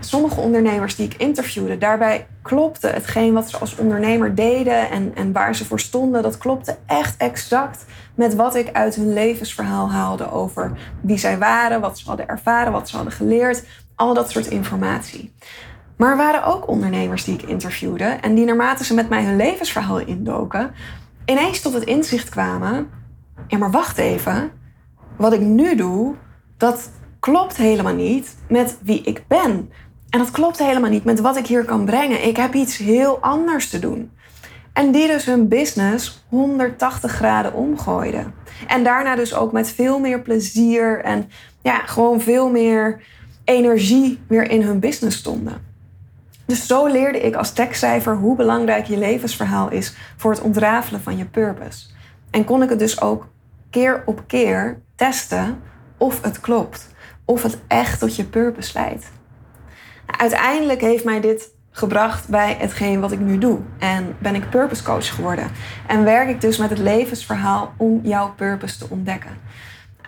sommige 0.00 0.40
ondernemers 0.40 0.96
die 0.96 1.06
ik 1.06 1.14
interviewde, 1.14 1.78
daarbij 1.78 2.26
klopte 2.42 2.86
hetgeen 2.86 3.32
wat 3.32 3.50
ze 3.50 3.58
als 3.58 3.76
ondernemer 3.76 4.34
deden 4.34 4.90
en, 4.90 5.12
en 5.14 5.32
waar 5.32 5.54
ze 5.54 5.64
voor 5.64 5.80
stonden, 5.80 6.22
dat 6.22 6.38
klopte 6.38 6.76
echt 6.86 7.16
exact 7.16 7.84
met 8.14 8.34
wat 8.34 8.54
ik 8.54 8.72
uit 8.72 8.94
hun 8.94 9.12
levensverhaal 9.12 9.90
haalde 9.90 10.30
over 10.30 10.72
wie 11.00 11.18
zij 11.18 11.38
waren, 11.38 11.80
wat 11.80 11.98
ze 11.98 12.08
hadden 12.08 12.28
ervaren, 12.28 12.72
wat 12.72 12.88
ze 12.88 12.96
hadden 12.96 13.14
geleerd, 13.14 13.64
al 13.98 14.14
dat 14.14 14.30
soort 14.30 14.46
informatie. 14.46 15.32
Maar 15.96 16.10
er 16.10 16.16
waren 16.16 16.44
ook 16.44 16.68
ondernemers 16.68 17.24
die 17.24 17.34
ik 17.34 17.42
interviewde 17.42 18.04
en 18.04 18.34
die 18.34 18.44
naarmate 18.44 18.84
ze 18.84 18.94
met 18.94 19.08
mij 19.08 19.24
hun 19.24 19.36
levensverhaal 19.36 19.98
indoken, 19.98 20.74
ineens 21.24 21.60
tot 21.60 21.72
het 21.72 21.84
inzicht 21.84 22.28
kwamen: 22.28 22.90
ja, 23.48 23.58
maar 23.58 23.70
wacht 23.70 23.98
even, 23.98 24.50
wat 25.16 25.32
ik 25.32 25.40
nu 25.40 25.76
doe, 25.76 26.14
dat 26.56 26.90
klopt 27.20 27.56
helemaal 27.56 27.94
niet 27.94 28.36
met 28.48 28.78
wie 28.82 29.02
ik 29.02 29.24
ben. 29.28 29.70
En 30.10 30.18
dat 30.18 30.30
klopt 30.30 30.58
helemaal 30.58 30.90
niet 30.90 31.04
met 31.04 31.20
wat 31.20 31.36
ik 31.36 31.46
hier 31.46 31.64
kan 31.64 31.84
brengen. 31.84 32.26
Ik 32.26 32.36
heb 32.36 32.54
iets 32.54 32.76
heel 32.76 33.18
anders 33.20 33.68
te 33.68 33.78
doen. 33.78 34.10
En 34.72 34.92
die 34.92 35.06
dus 35.06 35.24
hun 35.24 35.48
business 35.48 36.24
180 36.28 37.12
graden 37.12 37.54
omgooiden. 37.54 38.34
En 38.66 38.84
daarna 38.84 39.16
dus 39.16 39.34
ook 39.34 39.52
met 39.52 39.70
veel 39.70 39.98
meer 39.98 40.20
plezier 40.20 41.00
en 41.00 41.30
ja, 41.62 41.78
gewoon 41.78 42.20
veel 42.20 42.50
meer 42.50 43.02
energie 43.48 44.20
weer 44.26 44.50
in 44.50 44.62
hun 44.62 44.80
business 44.80 45.16
stonden. 45.16 45.66
Dus 46.46 46.66
zo 46.66 46.86
leerde 46.86 47.20
ik 47.20 47.34
als 47.34 47.52
tekstcijfer 47.52 48.16
hoe 48.16 48.36
belangrijk 48.36 48.86
je 48.86 48.98
levensverhaal 48.98 49.70
is 49.70 49.94
voor 50.16 50.30
het 50.30 50.40
ontrafelen 50.40 51.00
van 51.00 51.16
je 51.16 51.24
purpose. 51.24 51.86
En 52.30 52.44
kon 52.44 52.62
ik 52.62 52.68
het 52.68 52.78
dus 52.78 53.00
ook 53.00 53.28
keer 53.70 54.02
op 54.06 54.22
keer 54.26 54.80
testen 54.94 55.60
of 55.96 56.22
het 56.22 56.40
klopt. 56.40 56.88
Of 57.24 57.42
het 57.42 57.58
echt 57.66 58.00
tot 58.00 58.16
je 58.16 58.24
purpose 58.24 58.70
leidt. 58.74 59.10
Uiteindelijk 60.06 60.80
heeft 60.80 61.04
mij 61.04 61.20
dit 61.20 61.50
gebracht 61.70 62.28
bij 62.28 62.56
hetgeen 62.58 63.00
wat 63.00 63.12
ik 63.12 63.20
nu 63.20 63.38
doe. 63.38 63.58
En 63.78 64.16
ben 64.18 64.34
ik 64.34 64.50
purpose 64.50 64.82
coach 64.82 65.14
geworden. 65.14 65.50
En 65.86 66.04
werk 66.04 66.28
ik 66.28 66.40
dus 66.40 66.56
met 66.56 66.70
het 66.70 66.78
levensverhaal 66.78 67.72
om 67.76 68.00
jouw 68.02 68.34
purpose 68.34 68.78
te 68.78 68.86
ontdekken. 68.90 69.38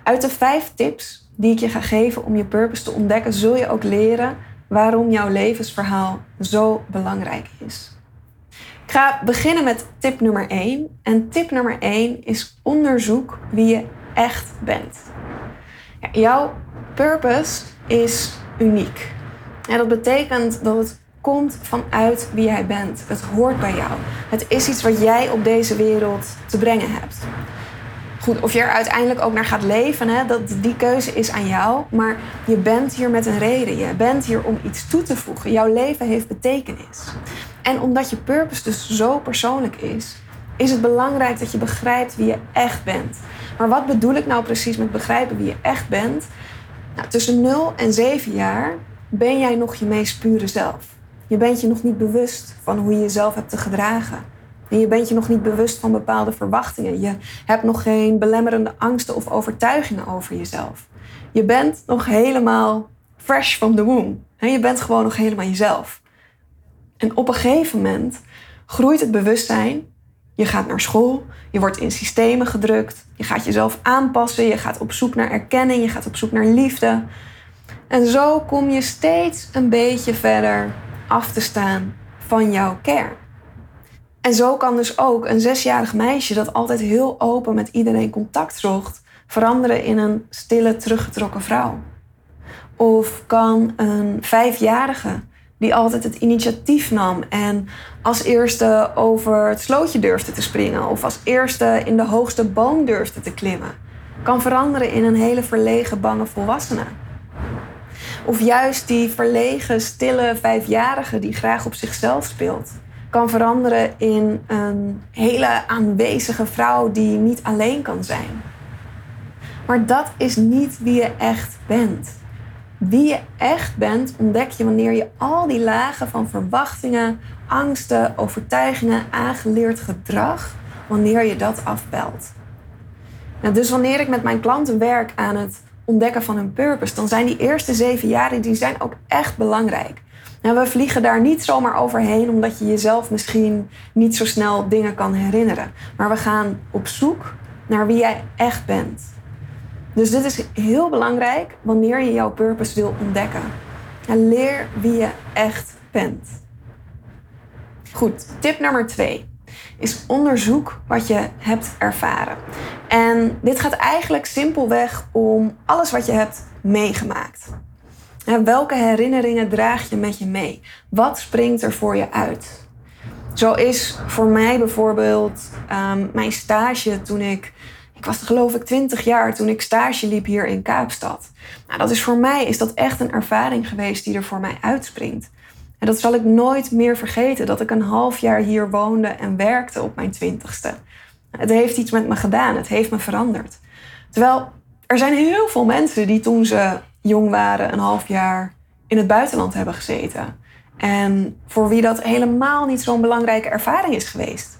Uit 0.03 0.21
de 0.21 0.29
vijf 0.29 0.73
tips 0.75 1.30
die 1.41 1.53
ik 1.53 1.59
je 1.59 1.69
ga 1.69 1.81
geven 1.81 2.25
om 2.25 2.37
je 2.37 2.45
purpose 2.45 2.83
te 2.83 2.91
ontdekken, 2.91 3.33
zul 3.33 3.57
je 3.57 3.69
ook 3.69 3.83
leren 3.83 4.37
waarom 4.67 5.11
jouw 5.11 5.29
levensverhaal 5.29 6.21
zo 6.41 6.83
belangrijk 6.87 7.47
is. 7.67 7.91
Ik 8.85 8.97
ga 8.97 9.21
beginnen 9.25 9.65
met 9.65 9.87
tip 9.99 10.21
nummer 10.21 10.49
1. 10.49 10.99
En 11.03 11.29
tip 11.29 11.51
nummer 11.51 11.77
1 11.79 12.25
is 12.25 12.61
onderzoek 12.63 13.39
wie 13.51 13.67
je 13.67 13.85
echt 14.15 14.53
bent. 14.65 14.99
Jouw 16.13 16.53
purpose 16.95 17.63
is 17.87 18.33
uniek. 18.59 19.13
En 19.69 19.79
dat 19.79 19.89
betekent 19.89 20.65
dat 20.65 20.77
het 20.77 21.01
komt 21.21 21.59
vanuit 21.63 22.31
wie 22.35 22.45
jij 22.45 22.67
bent. 22.67 23.05
Het 23.07 23.21
hoort 23.21 23.61
bij 23.61 23.75
jou. 23.75 23.93
Het 24.29 24.45
is 24.49 24.69
iets 24.69 24.83
wat 24.83 25.01
jij 25.01 25.31
op 25.31 25.45
deze 25.45 25.77
wereld 25.77 26.27
te 26.47 26.59
brengen 26.59 26.91
hebt. 26.91 27.19
Goed, 28.21 28.41
of 28.41 28.53
je 28.53 28.61
er 28.61 28.71
uiteindelijk 28.71 29.21
ook 29.21 29.33
naar 29.33 29.45
gaat 29.45 29.63
leven, 29.63 30.09
hè, 30.09 30.27
dat, 30.27 30.41
die 30.61 30.77
keuze 30.77 31.13
is 31.13 31.31
aan 31.31 31.47
jou. 31.47 31.85
Maar 31.91 32.17
je 32.47 32.57
bent 32.57 32.95
hier 32.95 33.11
met 33.11 33.27
een 33.27 33.39
reden. 33.39 33.79
Je 33.79 33.95
bent 33.95 34.25
hier 34.25 34.43
om 34.43 34.59
iets 34.65 34.89
toe 34.89 35.03
te 35.03 35.17
voegen. 35.17 35.53
Jouw 35.53 35.73
leven 35.73 36.07
heeft 36.07 36.29
betekenis. 36.29 37.15
En 37.63 37.81
omdat 37.81 38.11
je 38.11 38.17
purpose 38.17 38.63
dus 38.63 38.91
zo 38.91 39.19
persoonlijk 39.19 39.77
is, 39.77 40.17
is 40.57 40.71
het 40.71 40.81
belangrijk 40.81 41.39
dat 41.39 41.53
je 41.53 41.59
begrijpt 41.59 42.17
wie 42.17 42.27
je 42.27 42.37
echt 42.53 42.85
bent. 42.85 43.19
Maar 43.59 43.69
wat 43.69 43.87
bedoel 43.87 44.15
ik 44.15 44.27
nou 44.27 44.45
precies 44.45 44.77
met 44.77 44.93
begrijpen 44.93 45.37
wie 45.37 45.47
je 45.47 45.57
echt 45.63 45.89
bent? 45.89 46.27
Nou, 46.97 47.09
tussen 47.09 47.41
0 47.41 47.73
en 47.77 47.93
7 47.93 48.33
jaar 48.33 48.75
ben 49.09 49.39
jij 49.39 49.55
nog 49.55 49.75
je 49.75 49.85
meest 49.85 50.21
pure 50.21 50.47
zelf. 50.47 50.87
Je 51.27 51.37
bent 51.37 51.61
je 51.61 51.67
nog 51.67 51.83
niet 51.83 51.99
bewust 51.99 52.55
van 52.63 52.79
hoe 52.79 52.93
je 52.93 53.01
jezelf 53.01 53.35
hebt 53.35 53.51
te 53.51 53.57
gedragen. 53.57 54.25
En 54.71 54.79
je 54.79 54.87
bent 54.87 55.09
je 55.09 55.15
nog 55.15 55.29
niet 55.29 55.43
bewust 55.43 55.79
van 55.79 55.93
bepaalde 55.93 56.33
verwachtingen. 56.33 57.01
Je 57.01 57.15
hebt 57.47 57.63
nog 57.63 57.83
geen 57.83 58.19
belemmerende 58.19 58.75
angsten 58.79 59.17
of 59.17 59.29
overtuigingen 59.29 60.07
over 60.07 60.37
jezelf. 60.37 60.87
Je 61.33 61.45
bent 61.45 61.83
nog 61.87 62.07
helemaal 62.07 62.89
fresh 63.17 63.57
from 63.57 63.77
the 63.77 63.85
womb. 63.85 64.19
Je 64.39 64.61
bent 64.61 64.81
gewoon 64.81 65.03
nog 65.03 65.17
helemaal 65.17 65.47
jezelf. 65.47 66.03
En 66.97 67.17
op 67.17 67.29
een 67.29 67.35
gegeven 67.35 67.83
moment 67.83 68.21
groeit 68.67 69.01
het 69.01 69.11
bewustzijn. 69.11 69.89
Je 70.35 70.47
gaat 70.47 70.67
naar 70.67 70.81
school, 70.81 71.27
je 71.51 71.61
wordt 71.61 71.79
in 71.79 71.91
systemen 71.91 72.47
gedrukt, 72.47 73.07
je 73.17 73.25
gaat 73.25 73.45
jezelf 73.45 73.79
aanpassen, 73.83 74.45
je 74.45 74.57
gaat 74.59 74.79
op 74.79 74.93
zoek 74.93 75.15
naar 75.15 75.31
erkenning, 75.31 75.83
je 75.83 75.89
gaat 75.89 76.07
op 76.07 76.17
zoek 76.17 76.33
naar 76.33 76.45
liefde. 76.45 77.03
En 77.89 78.07
zo 78.07 78.41
kom 78.41 78.71
je 78.71 78.81
steeds 78.81 79.49
een 79.53 79.69
beetje 79.69 80.15
verder 80.15 80.75
af 81.09 81.33
te 81.33 81.41
staan 81.41 81.97
van 82.27 82.53
jouw 82.53 82.79
kern. 82.83 83.20
En 84.21 84.35
zo 84.35 84.57
kan 84.57 84.77
dus 84.77 84.99
ook 84.99 85.27
een 85.27 85.41
zesjarig 85.41 85.95
meisje 85.95 86.35
dat 86.35 86.53
altijd 86.53 86.81
heel 86.81 87.21
open 87.21 87.55
met 87.55 87.69
iedereen 87.69 88.11
contact 88.11 88.59
zocht, 88.59 89.03
veranderen 89.27 89.85
in 89.85 89.99
een 89.99 90.27
stille, 90.31 90.77
teruggetrokken 90.77 91.41
vrouw. 91.41 91.79
Of 92.77 93.23
kan 93.27 93.73
een 93.77 94.19
vijfjarige 94.21 95.21
die 95.59 95.75
altijd 95.75 96.05
het 96.05 96.15
initiatief 96.15 96.91
nam 96.91 97.23
en 97.29 97.69
als 98.03 98.23
eerste 98.23 98.91
over 98.95 99.49
het 99.49 99.61
slootje 99.61 99.99
durfde 99.99 100.33
te 100.33 100.43
springen 100.43 100.89
of 100.89 101.05
als 101.05 101.19
eerste 101.25 101.83
in 101.85 101.97
de 101.97 102.07
hoogste 102.07 102.45
boom 102.45 102.85
durfde 102.85 103.21
te 103.21 103.35
klimmen, 103.35 103.75
kan 104.23 104.43
veranderen 104.43 104.93
in 104.93 105.05
een 105.05 105.15
hele 105.17 105.43
verlegen, 105.43 106.01
bange 106.01 106.27
volwassene. 106.27 106.85
Of 108.25 108.41
juist 108.41 108.89
die 108.89 109.09
verlegen, 109.09 109.81
stille 109.81 110.37
vijfjarige 110.41 111.19
die 111.19 111.33
graag 111.33 111.67
op 111.67 111.75
zichzelf 111.75 112.25
speelt, 112.25 112.71
kan 113.11 113.31
veranderen 113.31 113.93
in 113.97 114.41
een 114.47 115.03
hele 115.11 115.67
aanwezige 115.67 116.47
vrouw 116.47 116.93
die 116.93 117.19
niet 117.19 117.41
alleen 117.43 117.83
kan 117.83 118.05
zijn. 118.05 118.43
Maar 119.67 119.87
dat 119.87 120.13
is 120.17 120.37
niet 120.37 120.79
wie 120.79 120.95
je 120.95 121.11
echt 121.19 121.59
bent. 121.67 122.19
Wie 122.79 123.09
je 123.09 123.19
echt 123.37 123.77
bent 123.77 124.15
ontdek 124.19 124.51
je 124.51 124.65
wanneer 124.65 124.93
je 124.93 125.09
al 125.17 125.47
die 125.47 125.61
lagen 125.61 126.09
van 126.09 126.29
verwachtingen, 126.29 127.21
angsten, 127.47 128.19
overtuigingen, 128.19 129.03
aangeleerd 129.11 129.81
gedrag, 129.81 130.55
wanneer 130.87 131.25
je 131.25 131.37
dat 131.37 131.65
afbelt. 131.65 132.33
Dus 133.53 133.71
wanneer 133.71 134.01
ik 134.01 134.09
met 134.09 134.23
mijn 134.23 134.41
klanten 134.41 134.79
werk 134.79 135.13
aan 135.15 135.37
het 135.37 135.63
ontdekken 135.85 136.23
van 136.23 136.37
hun 136.37 136.53
purpose, 136.53 136.95
dan 136.95 137.09
zijn 137.09 137.27
die 137.27 137.37
eerste 137.37 137.75
zeven 137.75 138.09
jaren 138.09 138.41
die 138.41 138.55
zijn 138.55 138.81
ook 138.81 138.97
echt 139.07 139.37
belangrijk. 139.37 140.03
Nou, 140.43 140.59
we 140.59 140.67
vliegen 140.67 141.03
daar 141.03 141.21
niet 141.21 141.45
zomaar 141.45 141.77
overheen 141.77 142.29
omdat 142.29 142.59
je 142.59 142.67
jezelf 142.67 143.11
misschien 143.11 143.71
niet 143.93 144.17
zo 144.17 144.25
snel 144.25 144.69
dingen 144.69 144.95
kan 144.95 145.15
herinneren. 145.15 145.73
Maar 145.97 146.09
we 146.09 146.17
gaan 146.17 146.61
op 146.71 146.87
zoek 146.87 147.35
naar 147.67 147.87
wie 147.87 147.97
jij 147.97 148.25
echt 148.37 148.67
bent. 148.67 149.03
Dus 149.95 150.11
dit 150.11 150.25
is 150.25 150.45
heel 150.53 150.89
belangrijk 150.89 151.57
wanneer 151.63 152.01
je 152.01 152.13
jouw 152.13 152.31
purpose 152.31 152.75
wil 152.75 152.95
ontdekken. 153.01 153.43
En 154.09 154.29
leer 154.29 154.69
wie 154.81 154.93
je 154.93 155.09
echt 155.33 155.77
bent. 155.91 156.29
Goed, 157.93 158.27
tip 158.39 158.61
nummer 158.61 158.87
twee 158.87 159.29
is 159.79 160.05
onderzoek 160.07 160.81
wat 160.87 161.07
je 161.07 161.29
hebt 161.39 161.71
ervaren. 161.79 162.37
En 162.89 163.39
dit 163.43 163.61
gaat 163.61 163.73
eigenlijk 163.73 164.27
simpelweg 164.27 165.09
om 165.13 165.57
alles 165.65 165.91
wat 165.91 166.07
je 166.07 166.13
hebt 166.13 166.43
meegemaakt. 166.61 167.51
Welke 168.25 168.75
herinneringen 168.75 169.49
draag 169.49 169.91
je 169.91 169.97
met 169.97 170.19
je 170.19 170.27
mee? 170.27 170.61
Wat 170.89 171.19
springt 171.19 171.63
er 171.63 171.73
voor 171.73 171.97
je 171.97 172.13
uit? 172.13 172.69
Zo 173.35 173.53
is 173.53 173.99
voor 174.07 174.27
mij 174.27 174.59
bijvoorbeeld 174.59 175.41
um, 175.93 176.11
mijn 176.13 176.33
stage 176.33 177.03
toen 177.03 177.21
ik 177.21 177.53
ik 178.01 178.07
was 178.07 178.23
geloof 178.23 178.55
ik 178.55 178.65
20 178.65 179.05
jaar 179.05 179.35
toen 179.35 179.49
ik 179.49 179.61
stage 179.61 180.07
liep 180.07 180.27
hier 180.27 180.47
in 180.47 180.63
Kaapstad. 180.63 181.31
Nou, 181.67 181.79
dat 181.79 181.91
is 181.91 182.03
voor 182.03 182.17
mij 182.17 182.45
is 182.45 182.59
dat 182.59 182.75
echt 182.75 183.01
een 183.01 183.13
ervaring 183.13 183.69
geweest 183.69 184.05
die 184.05 184.17
er 184.17 184.25
voor 184.25 184.41
mij 184.41 184.59
uitspringt. 184.61 185.31
En 185.79 185.87
dat 185.87 185.99
zal 185.99 186.15
ik 186.15 186.25
nooit 186.25 186.71
meer 186.71 186.97
vergeten, 186.97 187.47
dat 187.47 187.61
ik 187.61 187.71
een 187.71 187.83
half 187.83 188.19
jaar 188.19 188.41
hier 188.41 188.71
woonde 188.71 189.09
en 189.09 189.37
werkte 189.37 189.83
op 189.83 189.97
mijn 189.97 190.11
twintigste. 190.11 190.75
Het 191.31 191.51
heeft 191.51 191.77
iets 191.77 191.91
met 191.91 192.09
me 192.09 192.17
gedaan, 192.17 192.57
het 192.57 192.69
heeft 192.69 192.91
me 192.91 192.99
veranderd. 192.99 193.59
Terwijl 194.11 194.49
er 194.87 194.99
zijn 194.99 195.15
heel 195.15 195.49
veel 195.49 195.65
mensen 195.65 196.07
die 196.07 196.21
toen 196.21 196.45
ze 196.45 196.79
jong 197.01 197.31
waren 197.31 197.73
een 197.73 197.79
half 197.79 198.09
jaar 198.09 198.53
in 198.87 198.97
het 198.97 199.07
buitenland 199.07 199.55
hebben 199.55 199.75
gezeten. 199.75 200.39
En 200.77 201.41
voor 201.47 201.69
wie 201.69 201.83
dat 201.83 202.03
helemaal 202.03 202.67
niet 202.67 202.83
zo'n 202.83 203.01
belangrijke 203.01 203.49
ervaring 203.49 203.95
is 203.95 204.09
geweest. 204.09 204.59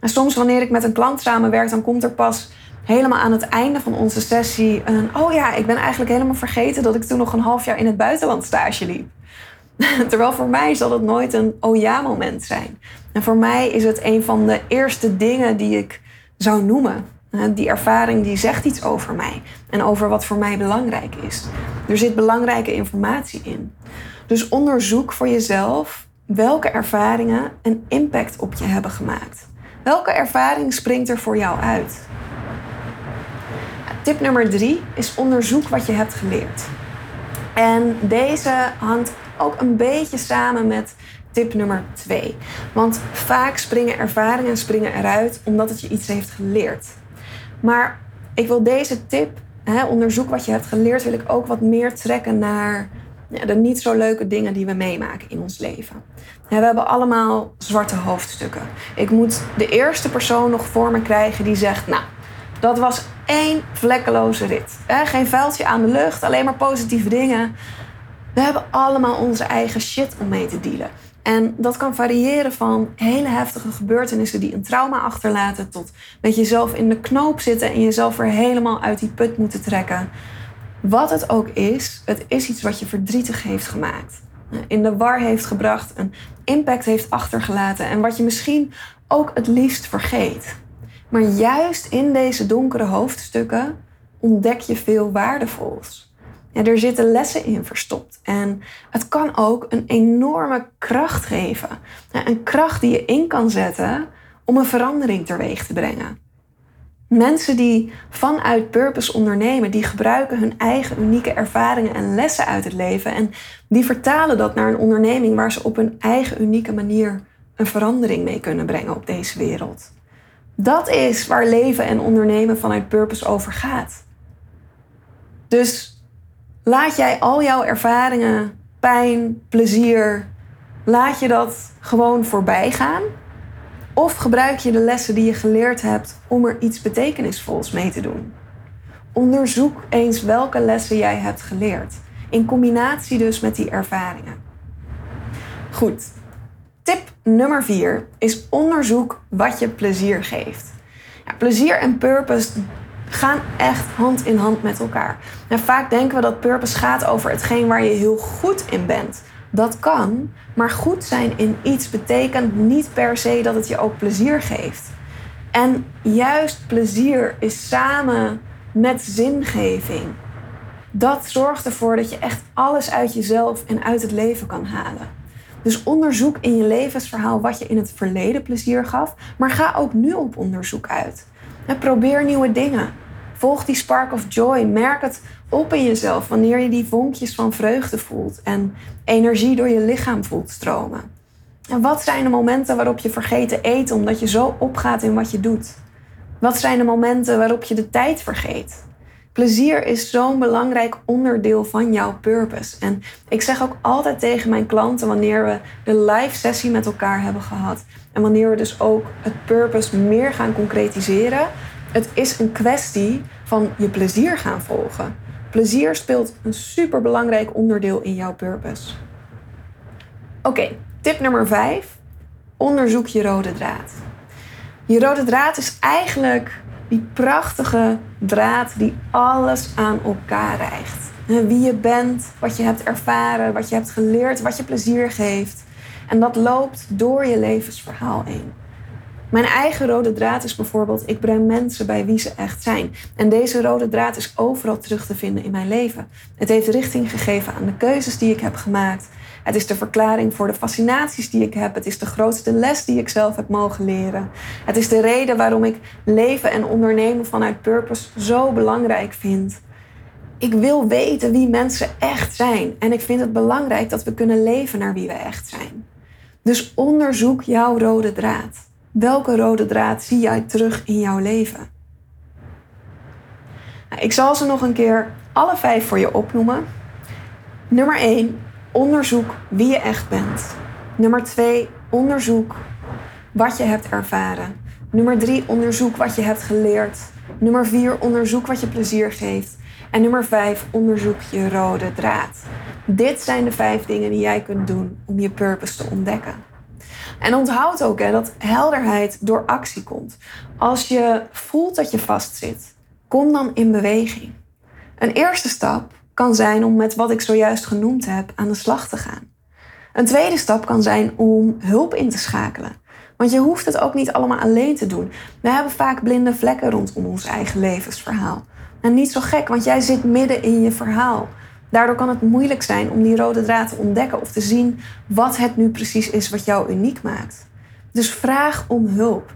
En 0.00 0.08
soms 0.08 0.34
wanneer 0.34 0.62
ik 0.62 0.70
met 0.70 0.84
een 0.84 0.92
klant 0.92 1.20
samenwerk, 1.20 1.70
dan 1.70 1.82
komt 1.82 2.02
er 2.04 2.10
pas 2.10 2.50
helemaal 2.84 3.18
aan 3.18 3.32
het 3.32 3.48
einde 3.48 3.80
van 3.80 3.94
onze 3.94 4.20
sessie 4.20 4.82
een... 4.84 5.16
Oh 5.16 5.32
ja, 5.32 5.54
ik 5.54 5.66
ben 5.66 5.76
eigenlijk 5.76 6.10
helemaal 6.10 6.34
vergeten 6.34 6.82
dat 6.82 6.94
ik 6.94 7.04
toen 7.04 7.18
nog 7.18 7.32
een 7.32 7.40
half 7.40 7.64
jaar 7.64 7.78
in 7.78 7.86
het 7.86 7.96
buitenland 7.96 8.44
stage 8.44 8.86
liep. 8.86 9.08
Terwijl 10.08 10.32
voor 10.32 10.48
mij 10.48 10.74
zal 10.74 10.92
het 10.92 11.02
nooit 11.02 11.32
een 11.32 11.54
oh 11.60 11.76
ja 11.76 12.00
moment 12.00 12.42
zijn. 12.42 12.78
En 13.12 13.22
voor 13.22 13.36
mij 13.36 13.68
is 13.68 13.84
het 13.84 14.00
een 14.02 14.22
van 14.22 14.46
de 14.46 14.60
eerste 14.68 15.16
dingen 15.16 15.56
die 15.56 15.78
ik 15.78 16.00
zou 16.36 16.62
noemen. 16.62 17.04
Die 17.30 17.68
ervaring 17.68 18.24
die 18.24 18.36
zegt 18.36 18.64
iets 18.64 18.82
over 18.82 19.14
mij 19.14 19.42
en 19.70 19.82
over 19.82 20.08
wat 20.08 20.24
voor 20.24 20.36
mij 20.36 20.58
belangrijk 20.58 21.14
is. 21.14 21.44
Er 21.88 21.98
zit 21.98 22.14
belangrijke 22.14 22.74
informatie 22.74 23.40
in. 23.44 23.72
Dus 24.26 24.48
onderzoek 24.48 25.12
voor 25.12 25.28
jezelf 25.28 26.06
welke 26.26 26.68
ervaringen 26.68 27.52
een 27.62 27.84
impact 27.88 28.36
op 28.38 28.54
je 28.54 28.64
hebben 28.64 28.90
gemaakt. 28.90 29.46
Welke 29.82 30.10
ervaring 30.10 30.72
springt 30.72 31.08
er 31.08 31.18
voor 31.18 31.36
jou 31.36 31.60
uit? 31.60 32.06
Tip 34.02 34.20
nummer 34.20 34.50
drie 34.50 34.80
is 34.94 35.14
onderzoek 35.14 35.68
wat 35.68 35.86
je 35.86 35.92
hebt 35.92 36.14
geleerd. 36.14 36.62
En 37.54 37.96
deze 38.00 38.54
hangt 38.78 39.12
ook 39.38 39.60
een 39.60 39.76
beetje 39.76 40.18
samen 40.18 40.66
met 40.66 40.94
tip 41.30 41.54
nummer 41.54 41.84
twee. 41.92 42.36
Want 42.72 43.00
vaak 43.12 43.56
springen 43.56 43.98
ervaringen 43.98 44.56
springen 44.56 44.94
eruit 44.94 45.40
omdat 45.44 45.70
het 45.70 45.80
je 45.80 45.88
iets 45.88 46.06
heeft 46.06 46.30
geleerd. 46.30 46.86
Maar 47.60 47.98
ik 48.34 48.46
wil 48.46 48.62
deze 48.62 49.06
tip, 49.06 49.38
hè, 49.64 49.84
onderzoek 49.84 50.30
wat 50.30 50.44
je 50.44 50.50
hebt 50.50 50.66
geleerd, 50.66 51.04
wil 51.04 51.12
ik 51.12 51.22
ook 51.26 51.46
wat 51.46 51.60
meer 51.60 51.94
trekken 51.94 52.38
naar 52.38 52.88
ja, 53.28 53.44
de 53.44 53.54
niet 53.54 53.82
zo 53.82 53.94
leuke 53.94 54.26
dingen 54.26 54.52
die 54.52 54.66
we 54.66 54.72
meemaken 54.72 55.30
in 55.30 55.40
ons 55.40 55.58
leven. 55.58 56.02
we 56.48 56.54
hebben 56.54 56.86
allemaal 56.86 57.54
zwarte 57.58 57.96
hoofdstukken. 57.96 58.62
Ik 58.96 59.10
moet 59.10 59.40
de 59.56 59.68
eerste 59.68 60.10
persoon 60.10 60.50
nog 60.50 60.66
voor 60.66 60.90
me 60.90 61.02
krijgen 61.02 61.44
die 61.44 61.56
zegt: 61.56 61.86
Nou, 61.86 62.02
dat 62.60 62.78
was 62.78 63.04
één 63.26 63.62
vlekkeloze 63.72 64.46
rit. 64.46 64.78
Geen 64.86 65.26
vuiltje 65.26 65.66
aan 65.66 65.82
de 65.82 65.92
lucht, 65.92 66.22
alleen 66.22 66.44
maar 66.44 66.54
positieve 66.54 67.08
dingen. 67.08 67.56
We 68.34 68.40
hebben 68.40 68.64
allemaal 68.70 69.16
onze 69.16 69.44
eigen 69.44 69.80
shit 69.80 70.14
om 70.18 70.28
mee 70.28 70.46
te 70.46 70.60
dealen. 70.60 70.90
En 71.28 71.54
dat 71.56 71.76
kan 71.76 71.94
variëren 71.94 72.52
van 72.52 72.88
hele 72.96 73.28
heftige 73.28 73.72
gebeurtenissen 73.72 74.40
die 74.40 74.54
een 74.54 74.62
trauma 74.62 75.00
achterlaten, 75.00 75.70
tot 75.70 75.90
met 76.20 76.36
jezelf 76.36 76.74
in 76.74 76.88
de 76.88 77.00
knoop 77.00 77.40
zitten 77.40 77.72
en 77.72 77.82
jezelf 77.82 78.16
weer 78.16 78.30
helemaal 78.30 78.82
uit 78.82 78.98
die 78.98 79.08
put 79.08 79.38
moeten 79.38 79.62
trekken. 79.62 80.10
Wat 80.80 81.10
het 81.10 81.30
ook 81.30 81.48
is, 81.48 82.02
het 82.04 82.24
is 82.28 82.48
iets 82.48 82.62
wat 82.62 82.78
je 82.78 82.86
verdrietig 82.86 83.42
heeft 83.42 83.66
gemaakt. 83.66 84.22
In 84.66 84.82
de 84.82 84.96
war 84.96 85.20
heeft 85.20 85.44
gebracht, 85.44 85.92
een 85.94 86.12
impact 86.44 86.84
heeft 86.84 87.10
achtergelaten 87.10 87.86
en 87.86 88.00
wat 88.00 88.16
je 88.16 88.22
misschien 88.22 88.72
ook 89.08 89.30
het 89.34 89.46
liefst 89.46 89.86
vergeet. 89.86 90.56
Maar 91.08 91.22
juist 91.22 91.86
in 91.86 92.12
deze 92.12 92.46
donkere 92.46 92.84
hoofdstukken 92.84 93.76
ontdek 94.20 94.60
je 94.60 94.76
veel 94.76 95.12
waardevols. 95.12 96.07
Er 96.52 96.78
zitten 96.78 97.12
lessen 97.12 97.44
in 97.44 97.64
verstopt. 97.64 98.20
En 98.22 98.62
het 98.90 99.08
kan 99.08 99.36
ook 99.36 99.66
een 99.68 99.84
enorme 99.86 100.66
kracht 100.78 101.24
geven. 101.24 101.68
Een 102.12 102.42
kracht 102.42 102.80
die 102.80 102.90
je 102.90 103.04
in 103.04 103.28
kan 103.28 103.50
zetten 103.50 104.06
om 104.44 104.56
een 104.56 104.64
verandering 104.64 105.26
teweeg 105.26 105.66
te 105.66 105.72
brengen. 105.72 106.18
Mensen 107.08 107.56
die 107.56 107.92
vanuit 108.10 108.70
purpose 108.70 109.12
ondernemen, 109.12 109.70
die 109.70 109.82
gebruiken 109.82 110.38
hun 110.38 110.58
eigen 110.58 111.02
unieke 111.02 111.32
ervaringen 111.32 111.94
en 111.94 112.14
lessen 112.14 112.46
uit 112.46 112.64
het 112.64 112.72
leven 112.72 113.14
en 113.14 113.30
die 113.68 113.84
vertalen 113.84 114.38
dat 114.38 114.54
naar 114.54 114.68
een 114.68 114.78
onderneming 114.78 115.34
waar 115.34 115.52
ze 115.52 115.62
op 115.62 115.76
hun 115.76 115.96
eigen 115.98 116.42
unieke 116.42 116.72
manier 116.72 117.20
een 117.56 117.66
verandering 117.66 118.24
mee 118.24 118.40
kunnen 118.40 118.66
brengen 118.66 118.96
op 118.96 119.06
deze 119.06 119.38
wereld. 119.38 119.92
Dat 120.54 120.88
is 120.88 121.26
waar 121.26 121.46
leven 121.46 121.84
en 121.84 122.00
ondernemen 122.00 122.58
vanuit 122.58 122.88
purpose 122.88 123.26
over 123.26 123.52
gaat. 123.52 124.04
Dus 125.48 125.97
laat 126.68 126.96
jij 126.96 127.20
al 127.20 127.42
jouw 127.42 127.62
ervaringen, 127.62 128.58
pijn, 128.80 129.42
plezier, 129.48 130.26
laat 130.84 131.20
je 131.20 131.28
dat 131.28 131.72
gewoon 131.80 132.24
voorbij 132.24 132.70
gaan? 132.70 133.02
Of 133.94 134.16
gebruik 134.16 134.58
je 134.58 134.72
de 134.72 134.78
lessen 134.78 135.14
die 135.14 135.24
je 135.24 135.34
geleerd 135.34 135.82
hebt 135.82 136.20
om 136.26 136.46
er 136.46 136.56
iets 136.60 136.82
betekenisvols 136.82 137.70
mee 137.70 137.90
te 137.90 138.00
doen? 138.00 138.32
Onderzoek 139.12 139.82
eens 139.88 140.22
welke 140.22 140.60
lessen 140.60 140.96
jij 140.96 141.16
hebt 141.16 141.42
geleerd, 141.42 141.94
in 142.30 142.44
combinatie 142.44 143.18
dus 143.18 143.40
met 143.40 143.56
die 143.56 143.70
ervaringen. 143.70 144.42
Goed, 145.70 146.04
tip 146.82 147.02
nummer 147.22 147.64
vier 147.64 148.06
is 148.18 148.48
onderzoek 148.48 149.20
wat 149.28 149.58
je 149.58 149.68
plezier 149.68 150.24
geeft. 150.24 150.72
Ja, 151.24 151.32
plezier 151.38 151.78
en 151.78 151.98
purpose 151.98 152.50
gaan 153.10 153.38
echt 153.56 153.84
hand 153.96 154.26
in 154.26 154.36
hand 154.36 154.62
met 154.62 154.80
elkaar. 154.80 155.18
En 155.48 155.58
vaak 155.58 155.90
denken 155.90 156.16
we 156.16 156.22
dat 156.22 156.40
purpose 156.40 156.78
gaat 156.78 157.06
over 157.06 157.30
hetgeen 157.30 157.66
waar 157.66 157.84
je 157.84 157.90
heel 157.90 158.16
goed 158.16 158.64
in 158.70 158.86
bent. 158.86 159.22
Dat 159.50 159.78
kan, 159.78 160.32
maar 160.54 160.70
goed 160.70 161.04
zijn 161.04 161.32
in 161.36 161.56
iets 161.62 161.90
betekent 161.90 162.56
niet 162.56 162.88
per 162.92 163.16
se 163.16 163.40
dat 163.42 163.54
het 163.54 163.68
je 163.68 163.78
ook 163.78 163.98
plezier 163.98 164.42
geeft. 164.42 164.90
En 165.50 165.86
juist 166.02 166.66
plezier 166.66 167.34
is 167.38 167.68
samen 167.68 168.40
met 168.72 169.02
zingeving. 169.02 170.06
Dat 170.90 171.26
zorgt 171.26 171.66
ervoor 171.66 171.96
dat 171.96 172.10
je 172.10 172.18
echt 172.18 172.42
alles 172.54 172.90
uit 172.90 173.14
jezelf 173.14 173.64
en 173.66 173.82
uit 173.84 174.02
het 174.02 174.12
leven 174.12 174.46
kan 174.46 174.64
halen. 174.64 175.17
Dus 175.62 175.82
onderzoek 175.82 176.36
in 176.40 176.56
je 176.56 176.64
levensverhaal 176.64 177.40
wat 177.40 177.58
je 177.58 177.66
in 177.66 177.76
het 177.76 177.92
verleden 177.94 178.42
plezier 178.42 178.84
gaf, 178.84 179.14
maar 179.36 179.50
ga 179.50 179.74
ook 179.76 179.92
nu 179.92 180.12
op 180.12 180.36
onderzoek 180.36 180.88
uit. 180.88 181.26
Probeer 181.78 182.24
nieuwe 182.24 182.52
dingen. 182.52 182.92
Volg 183.32 183.64
die 183.64 183.74
spark 183.74 184.12
of 184.12 184.24
joy. 184.28 184.62
Merk 184.62 185.00
het 185.00 185.22
op 185.48 185.72
in 185.72 185.84
jezelf 185.84 186.28
wanneer 186.28 186.58
je 186.58 186.68
die 186.68 186.86
vonkjes 186.86 187.34
van 187.34 187.52
vreugde 187.52 187.98
voelt 187.98 188.40
en 188.42 188.74
energie 189.04 189.56
door 189.56 189.68
je 189.68 189.80
lichaam 189.80 190.24
voelt 190.24 190.50
stromen. 190.50 191.00
En 191.68 191.80
wat 191.80 192.02
zijn 192.02 192.24
de 192.24 192.30
momenten 192.30 192.76
waarop 192.76 192.98
je 192.98 193.10
vergeet 193.10 193.48
te 193.48 193.60
eten 193.60 193.96
omdat 193.96 194.20
je 194.20 194.26
zo 194.26 194.56
opgaat 194.58 195.02
in 195.02 195.14
wat 195.14 195.30
je 195.30 195.40
doet? 195.40 195.74
Wat 196.38 196.58
zijn 196.58 196.78
de 196.78 196.84
momenten 196.84 197.38
waarop 197.38 197.62
je 197.62 197.74
de 197.74 197.90
tijd 197.90 198.22
vergeet? 198.22 198.84
Plezier 199.38 199.86
is 199.86 200.10
zo'n 200.10 200.38
belangrijk 200.38 200.96
onderdeel 201.04 201.64
van 201.64 201.92
jouw 201.92 202.18
purpose. 202.20 202.76
En 202.80 203.02
ik 203.28 203.42
zeg 203.42 203.62
ook 203.62 203.76
altijd 203.80 204.18
tegen 204.18 204.50
mijn 204.50 204.66
klanten 204.66 205.08
wanneer 205.08 205.44
we 205.44 205.58
de 205.84 205.98
live 205.98 206.36
sessie 206.36 206.70
met 206.70 206.86
elkaar 206.86 207.22
hebben 207.22 207.42
gehad 207.42 207.84
en 208.12 208.22
wanneer 208.22 208.50
we 208.50 208.56
dus 208.56 208.80
ook 208.80 209.04
het 209.20 209.44
purpose 209.44 209.96
meer 209.96 210.32
gaan 210.32 210.52
concretiseren, 210.52 211.48
het 211.92 212.08
is 212.14 212.38
een 212.38 212.52
kwestie 212.52 213.22
van 213.44 213.70
je 213.76 213.88
plezier 213.88 214.38
gaan 214.38 214.62
volgen. 214.62 215.16
Plezier 215.50 215.94
speelt 215.94 216.34
een 216.42 216.54
super 216.54 217.02
belangrijk 217.02 217.54
onderdeel 217.54 218.00
in 218.00 218.14
jouw 218.14 218.34
purpose. 218.34 218.92
Oké, 220.42 220.68
tip 221.00 221.20
nummer 221.20 221.46
5. 221.46 221.96
Onderzoek 222.56 223.06
je 223.06 223.22
rode 223.22 223.52
draad. 223.52 223.92
Je 224.86 225.00
rode 225.00 225.24
draad 225.24 225.56
is 225.56 225.76
eigenlijk 225.80 226.60
die 226.88 227.06
prachtige 227.12 227.98
draad 228.18 228.72
die 228.76 228.94
alles 229.10 229.68
aan 229.74 230.00
elkaar 230.04 230.56
rijgt. 230.56 231.06
Wie 231.26 231.60
je 231.60 231.74
bent, 231.74 232.26
wat 232.38 232.56
je 232.56 232.62
hebt 232.62 232.82
ervaren, 232.82 233.52
wat 233.52 233.68
je 233.68 233.74
hebt 233.74 233.90
geleerd, 233.90 234.40
wat 234.40 234.56
je 234.56 234.64
plezier 234.64 235.10
geeft. 235.10 235.64
En 236.08 236.20
dat 236.20 236.36
loopt 236.36 236.86
door 236.88 237.26
je 237.26 237.38
levensverhaal 237.38 238.22
heen. 238.26 238.52
Mijn 239.30 239.44
eigen 239.44 239.86
rode 239.86 240.12
draad 240.12 240.44
is 240.44 240.54
bijvoorbeeld, 240.54 241.08
ik 241.08 241.20
breng 241.20 241.46
mensen 241.46 241.86
bij 241.86 242.06
wie 242.06 242.18
ze 242.18 242.32
echt 242.36 242.62
zijn. 242.62 242.94
En 243.16 243.28
deze 243.28 243.62
rode 243.62 243.88
draad 243.88 244.16
is 244.16 244.32
overal 244.36 244.78
terug 244.78 245.06
te 245.06 245.14
vinden 245.14 245.44
in 245.44 245.50
mijn 245.50 245.68
leven. 245.68 246.08
Het 246.34 246.48
heeft 246.48 246.68
richting 246.68 247.10
gegeven 247.10 247.54
aan 247.54 247.64
de 247.64 247.76
keuzes 247.76 248.18
die 248.18 248.32
ik 248.32 248.40
heb 248.40 248.54
gemaakt. 248.54 249.08
Het 249.48 249.56
is 249.56 249.66
de 249.66 249.74
verklaring 249.74 250.34
voor 250.34 250.46
de 250.46 250.54
fascinaties 250.54 251.30
die 251.30 251.42
ik 251.42 251.54
heb. 251.54 251.74
Het 251.74 251.86
is 251.86 251.98
de 251.98 252.06
grootste 252.06 252.52
les 252.52 252.84
die 252.84 252.98
ik 252.98 253.08
zelf 253.08 253.36
heb 253.36 253.48
mogen 253.48 253.84
leren. 253.84 254.30
Het 254.64 254.76
is 254.76 254.88
de 254.88 255.00
reden 255.00 255.36
waarom 255.36 255.64
ik 255.64 255.76
leven 256.04 256.50
en 256.50 256.64
ondernemen 256.64 257.26
vanuit 257.26 257.62
purpose 257.62 258.08
zo 258.18 258.52
belangrijk 258.52 259.12
vind. 259.12 259.60
Ik 260.38 260.52
wil 260.52 260.88
weten 260.88 261.32
wie 261.32 261.48
mensen 261.48 261.88
echt 261.98 262.36
zijn. 262.36 262.74
En 262.78 262.92
ik 262.92 263.00
vind 263.00 263.20
het 263.20 263.32
belangrijk 263.32 263.90
dat 263.90 264.04
we 264.04 264.14
kunnen 264.14 264.42
leven 264.42 264.78
naar 264.78 264.94
wie 264.94 265.06
we 265.06 265.12
echt 265.12 265.48
zijn. 265.48 265.86
Dus 266.42 266.72
onderzoek 266.74 267.42
jouw 267.42 267.78
rode 267.78 268.12
draad. 268.12 268.56
Welke 268.90 269.36
rode 269.36 269.66
draad 269.66 270.02
zie 270.02 270.20
jij 270.20 270.40
terug 270.40 270.82
in 270.84 271.00
jouw 271.00 271.18
leven? 271.18 271.68
Nou, 273.90 274.02
ik 274.02 274.12
zal 274.12 274.34
ze 274.34 274.46
nog 274.46 274.62
een 274.62 274.72
keer 274.72 275.10
alle 275.32 275.56
vijf 275.56 275.86
voor 275.86 275.98
je 275.98 276.14
opnoemen. 276.14 276.66
Nummer 277.68 277.96
1. 277.96 278.46
Onderzoek 278.72 279.34
wie 279.48 279.66
je 279.66 279.78
echt 279.78 280.08
bent. 280.08 280.56
Nummer 280.96 281.24
2. 281.24 281.68
Onderzoek 281.90 282.54
wat 283.32 283.56
je 283.56 283.64
hebt 283.64 283.88
ervaren. 283.88 284.60
Nummer 284.90 285.18
3. 285.18 285.44
Onderzoek 285.46 285.96
wat 285.96 286.14
je 286.14 286.22
hebt 286.22 286.42
geleerd. 286.42 286.98
Nummer 287.38 287.66
4. 287.66 288.00
Onderzoek 288.00 288.46
wat 288.46 288.60
je 288.60 288.66
plezier 288.66 289.12
geeft. 289.12 289.56
En 289.90 290.00
nummer 290.00 290.24
5. 290.24 290.66
Onderzoek 290.70 291.20
je 291.30 291.48
rode 291.48 291.92
draad. 291.92 292.38
Dit 292.84 293.20
zijn 293.20 293.44
de 293.44 293.52
vijf 293.52 293.84
dingen 293.84 294.10
die 294.10 294.20
jij 294.20 294.42
kunt 294.42 294.66
doen 294.66 294.98
om 295.04 295.20
je 295.20 295.30
purpose 295.30 295.76
te 295.76 295.90
ontdekken. 295.90 296.34
En 297.18 297.34
onthoud 297.34 297.82
ook 297.82 297.98
hè, 297.98 298.10
dat 298.10 298.32
helderheid 298.38 299.26
door 299.26 299.44
actie 299.46 299.82
komt. 299.82 300.18
Als 300.56 300.88
je 300.88 301.22
voelt 301.30 301.76
dat 301.76 301.90
je 301.90 301.98
vastzit, 301.98 302.74
kom 303.08 303.32
dan 303.32 303.50
in 303.54 303.72
beweging. 303.72 304.32
Een 304.98 305.12
eerste 305.12 305.48
stap 305.48 305.92
kan 306.18 306.34
zijn 306.34 306.64
om 306.64 306.76
met 306.76 306.94
wat 306.94 307.10
ik 307.10 307.20
zojuist 307.20 307.66
genoemd 307.66 308.06
heb 308.06 308.32
aan 308.34 308.48
de 308.48 308.54
slag 308.54 308.88
te 308.88 308.96
gaan. 308.96 309.32
Een 309.92 310.04
tweede 310.04 310.38
stap 310.38 310.66
kan 310.66 310.82
zijn 310.82 311.12
om 311.16 311.56
hulp 311.58 311.94
in 311.94 312.08
te 312.08 312.18
schakelen. 312.18 312.72
Want 313.16 313.30
je 313.30 313.38
hoeft 313.38 313.66
het 313.66 313.78
ook 313.78 313.94
niet 313.94 314.12
allemaal 314.12 314.38
alleen 314.38 314.76
te 314.76 314.86
doen. 314.86 315.10
We 315.40 315.50
hebben 315.50 315.72
vaak 315.72 316.02
blinde 316.02 316.34
vlekken 316.34 316.70
rondom 316.70 317.06
ons 317.06 317.24
eigen 317.24 317.60
levensverhaal. 317.60 318.44
En 318.80 318.94
niet 318.94 319.12
zo 319.12 319.20
gek, 319.20 319.48
want 319.48 319.64
jij 319.64 319.80
zit 319.80 320.04
midden 320.04 320.42
in 320.42 320.62
je 320.62 320.72
verhaal. 320.72 321.28
Daardoor 321.68 321.94
kan 321.94 322.08
het 322.08 322.22
moeilijk 322.22 322.62
zijn 322.62 322.90
om 322.90 323.02
die 323.02 323.16
rode 323.16 323.42
draad 323.42 323.68
te 323.68 323.76
ontdekken 323.76 324.20
of 324.20 324.32
te 324.32 324.40
zien 324.40 324.80
wat 325.06 325.36
het 325.36 325.56
nu 325.56 325.68
precies 325.68 326.10
is 326.10 326.28
wat 326.28 326.44
jou 326.44 326.70
uniek 326.70 327.02
maakt. 327.02 327.46
Dus 327.92 328.10
vraag 328.10 328.64
om 328.68 328.86
hulp. 328.86 329.32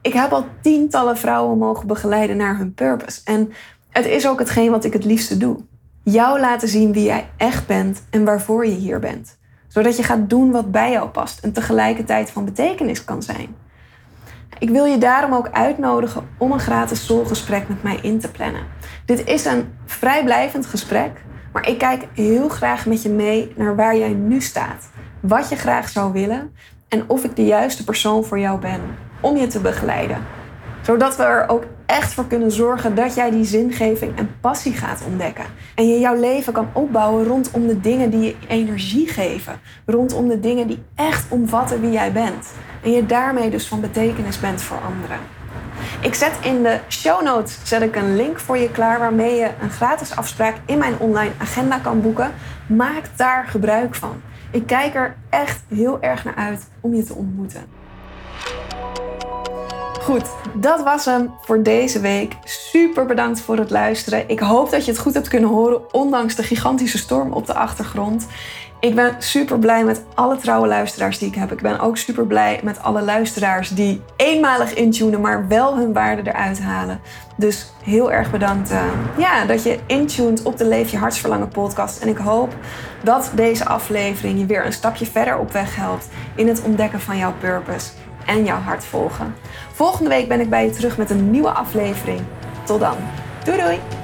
Ik 0.00 0.12
heb 0.12 0.32
al 0.32 0.46
tientallen 0.60 1.16
vrouwen 1.16 1.58
mogen 1.58 1.86
begeleiden 1.86 2.36
naar 2.36 2.56
hun 2.56 2.74
purpose. 2.74 3.20
En 3.24 3.52
het 3.90 4.06
is 4.06 4.28
ook 4.28 4.38
hetgeen 4.38 4.70
wat 4.70 4.84
ik 4.84 4.92
het 4.92 5.04
liefste 5.04 5.36
doe. 5.36 5.56
Jou 6.04 6.40
laten 6.40 6.68
zien 6.68 6.92
wie 6.92 7.04
jij 7.04 7.28
echt 7.36 7.66
bent 7.66 8.02
en 8.10 8.24
waarvoor 8.24 8.66
je 8.66 8.74
hier 8.74 8.98
bent. 8.98 9.38
Zodat 9.68 9.96
je 9.96 10.02
gaat 10.02 10.30
doen 10.30 10.50
wat 10.50 10.70
bij 10.70 10.90
jou 10.90 11.08
past 11.08 11.44
en 11.44 11.52
tegelijkertijd 11.52 12.30
van 12.30 12.44
betekenis 12.44 13.04
kan 13.04 13.22
zijn. 13.22 13.54
Ik 14.58 14.70
wil 14.70 14.84
je 14.84 14.98
daarom 14.98 15.34
ook 15.34 15.48
uitnodigen 15.50 16.28
om 16.38 16.52
een 16.52 16.60
gratis 16.60 17.06
soulgesprek 17.06 17.68
met 17.68 17.82
mij 17.82 17.98
in 18.02 18.18
te 18.18 18.30
plannen. 18.30 18.62
Dit 19.04 19.24
is 19.24 19.44
een 19.44 19.74
vrijblijvend 19.86 20.66
gesprek 20.66 21.24
maar 21.54 21.68
ik 21.68 21.78
kijk 21.78 22.06
heel 22.14 22.48
graag 22.48 22.86
met 22.86 23.02
je 23.02 23.08
mee 23.08 23.52
naar 23.56 23.76
waar 23.76 23.96
jij 23.96 24.12
nu 24.12 24.40
staat. 24.40 24.90
Wat 25.20 25.48
je 25.48 25.56
graag 25.56 25.88
zou 25.88 26.12
willen 26.12 26.54
en 26.88 27.04
of 27.06 27.24
ik 27.24 27.36
de 27.36 27.44
juiste 27.44 27.84
persoon 27.84 28.24
voor 28.24 28.38
jou 28.38 28.60
ben 28.60 28.80
om 29.20 29.36
je 29.36 29.46
te 29.46 29.60
begeleiden. 29.60 30.18
Zodat 30.84 31.16
we 31.16 31.22
er 31.22 31.48
ook 31.48 31.64
echt 31.86 32.14
voor 32.14 32.26
kunnen 32.26 32.52
zorgen 32.52 32.94
dat 32.94 33.14
jij 33.14 33.30
die 33.30 33.44
zingeving 33.44 34.18
en 34.18 34.36
passie 34.40 34.72
gaat 34.72 35.02
ontdekken. 35.06 35.44
En 35.74 35.88
je 35.88 35.98
jouw 35.98 36.14
leven 36.14 36.52
kan 36.52 36.68
opbouwen 36.72 37.24
rondom 37.24 37.66
de 37.66 37.80
dingen 37.80 38.10
die 38.10 38.20
je 38.20 38.34
energie 38.48 39.08
geven. 39.08 39.60
Rondom 39.86 40.28
de 40.28 40.40
dingen 40.40 40.66
die 40.66 40.82
echt 40.94 41.26
omvatten 41.28 41.80
wie 41.80 41.90
jij 41.90 42.12
bent. 42.12 42.52
En 42.82 42.90
je 42.90 43.06
daarmee 43.06 43.50
dus 43.50 43.68
van 43.68 43.80
betekenis 43.80 44.40
bent 44.40 44.62
voor 44.62 44.78
anderen. 44.86 45.18
Ik 46.00 46.14
zet 46.14 46.38
in 46.42 46.62
de 46.62 46.78
show 46.88 47.22
notes 47.22 47.58
zet 47.62 47.82
ik 47.82 47.96
een 47.96 48.16
link 48.16 48.40
voor 48.40 48.58
je 48.58 48.70
klaar 48.70 48.98
waarmee 48.98 49.34
je 49.34 49.50
een 49.60 49.70
gratis 49.70 50.16
afspraak 50.16 50.56
in 50.66 50.78
mijn 50.78 50.98
online 50.98 51.32
agenda 51.38 51.78
kan 51.78 52.02
boeken. 52.02 52.32
Maak 52.66 53.02
daar 53.16 53.46
gebruik 53.46 53.94
van. 53.94 54.22
Ik 54.50 54.66
kijk 54.66 54.94
er 54.94 55.16
echt 55.30 55.62
heel 55.68 56.02
erg 56.02 56.24
naar 56.24 56.34
uit 56.34 56.68
om 56.80 56.94
je 56.94 57.02
te 57.02 57.14
ontmoeten. 57.14 57.83
Goed, 60.04 60.30
dat 60.52 60.82
was 60.82 61.04
hem 61.04 61.34
voor 61.40 61.62
deze 61.62 62.00
week. 62.00 62.36
Super 62.44 63.06
bedankt 63.06 63.40
voor 63.40 63.56
het 63.56 63.70
luisteren. 63.70 64.28
Ik 64.28 64.40
hoop 64.40 64.70
dat 64.70 64.84
je 64.84 64.90
het 64.90 65.00
goed 65.00 65.14
hebt 65.14 65.28
kunnen 65.28 65.50
horen, 65.50 65.94
ondanks 65.94 66.34
de 66.34 66.42
gigantische 66.42 66.98
storm 66.98 67.32
op 67.32 67.46
de 67.46 67.54
achtergrond. 67.54 68.26
Ik 68.80 68.94
ben 68.94 69.16
super 69.18 69.58
blij 69.58 69.84
met 69.84 70.02
alle 70.14 70.36
trouwe 70.36 70.66
luisteraars 70.66 71.18
die 71.18 71.28
ik 71.28 71.34
heb. 71.34 71.52
Ik 71.52 71.62
ben 71.62 71.80
ook 71.80 71.96
super 71.96 72.26
blij 72.26 72.60
met 72.62 72.82
alle 72.82 73.02
luisteraars 73.02 73.68
die 73.68 74.02
eenmalig 74.16 74.74
intunen, 74.74 75.20
maar 75.20 75.48
wel 75.48 75.76
hun 75.76 75.92
waarde 75.92 76.30
eruit 76.30 76.60
halen. 76.60 77.00
Dus 77.36 77.72
heel 77.82 78.12
erg 78.12 78.30
bedankt 78.30 78.70
uh, 78.70 78.82
ja, 79.16 79.44
dat 79.44 79.62
je 79.62 79.78
intuned 79.86 80.42
op 80.42 80.56
de 80.56 80.66
Leef 80.66 80.90
je 80.90 80.98
Hartsverlangen 80.98 81.48
podcast. 81.48 82.02
En 82.02 82.08
ik 82.08 82.18
hoop 82.18 82.54
dat 83.02 83.30
deze 83.34 83.66
aflevering 83.66 84.38
je 84.38 84.46
weer 84.46 84.66
een 84.66 84.72
stapje 84.72 85.06
verder 85.06 85.38
op 85.38 85.52
weg 85.52 85.76
helpt 85.76 86.08
in 86.34 86.48
het 86.48 86.62
ontdekken 86.62 87.00
van 87.00 87.16
jouw 87.16 87.32
purpose 87.40 87.90
en 88.26 88.44
jouw 88.44 88.60
hart 88.60 88.84
volgen. 88.84 89.34
Volgende 89.72 90.10
week 90.10 90.28
ben 90.28 90.40
ik 90.40 90.50
bij 90.50 90.64
je 90.64 90.70
terug 90.70 90.98
met 90.98 91.10
een 91.10 91.30
nieuwe 91.30 91.50
aflevering. 91.50 92.20
Tot 92.64 92.80
dan. 92.80 92.96
Doei 93.44 93.58
doei! 93.58 94.03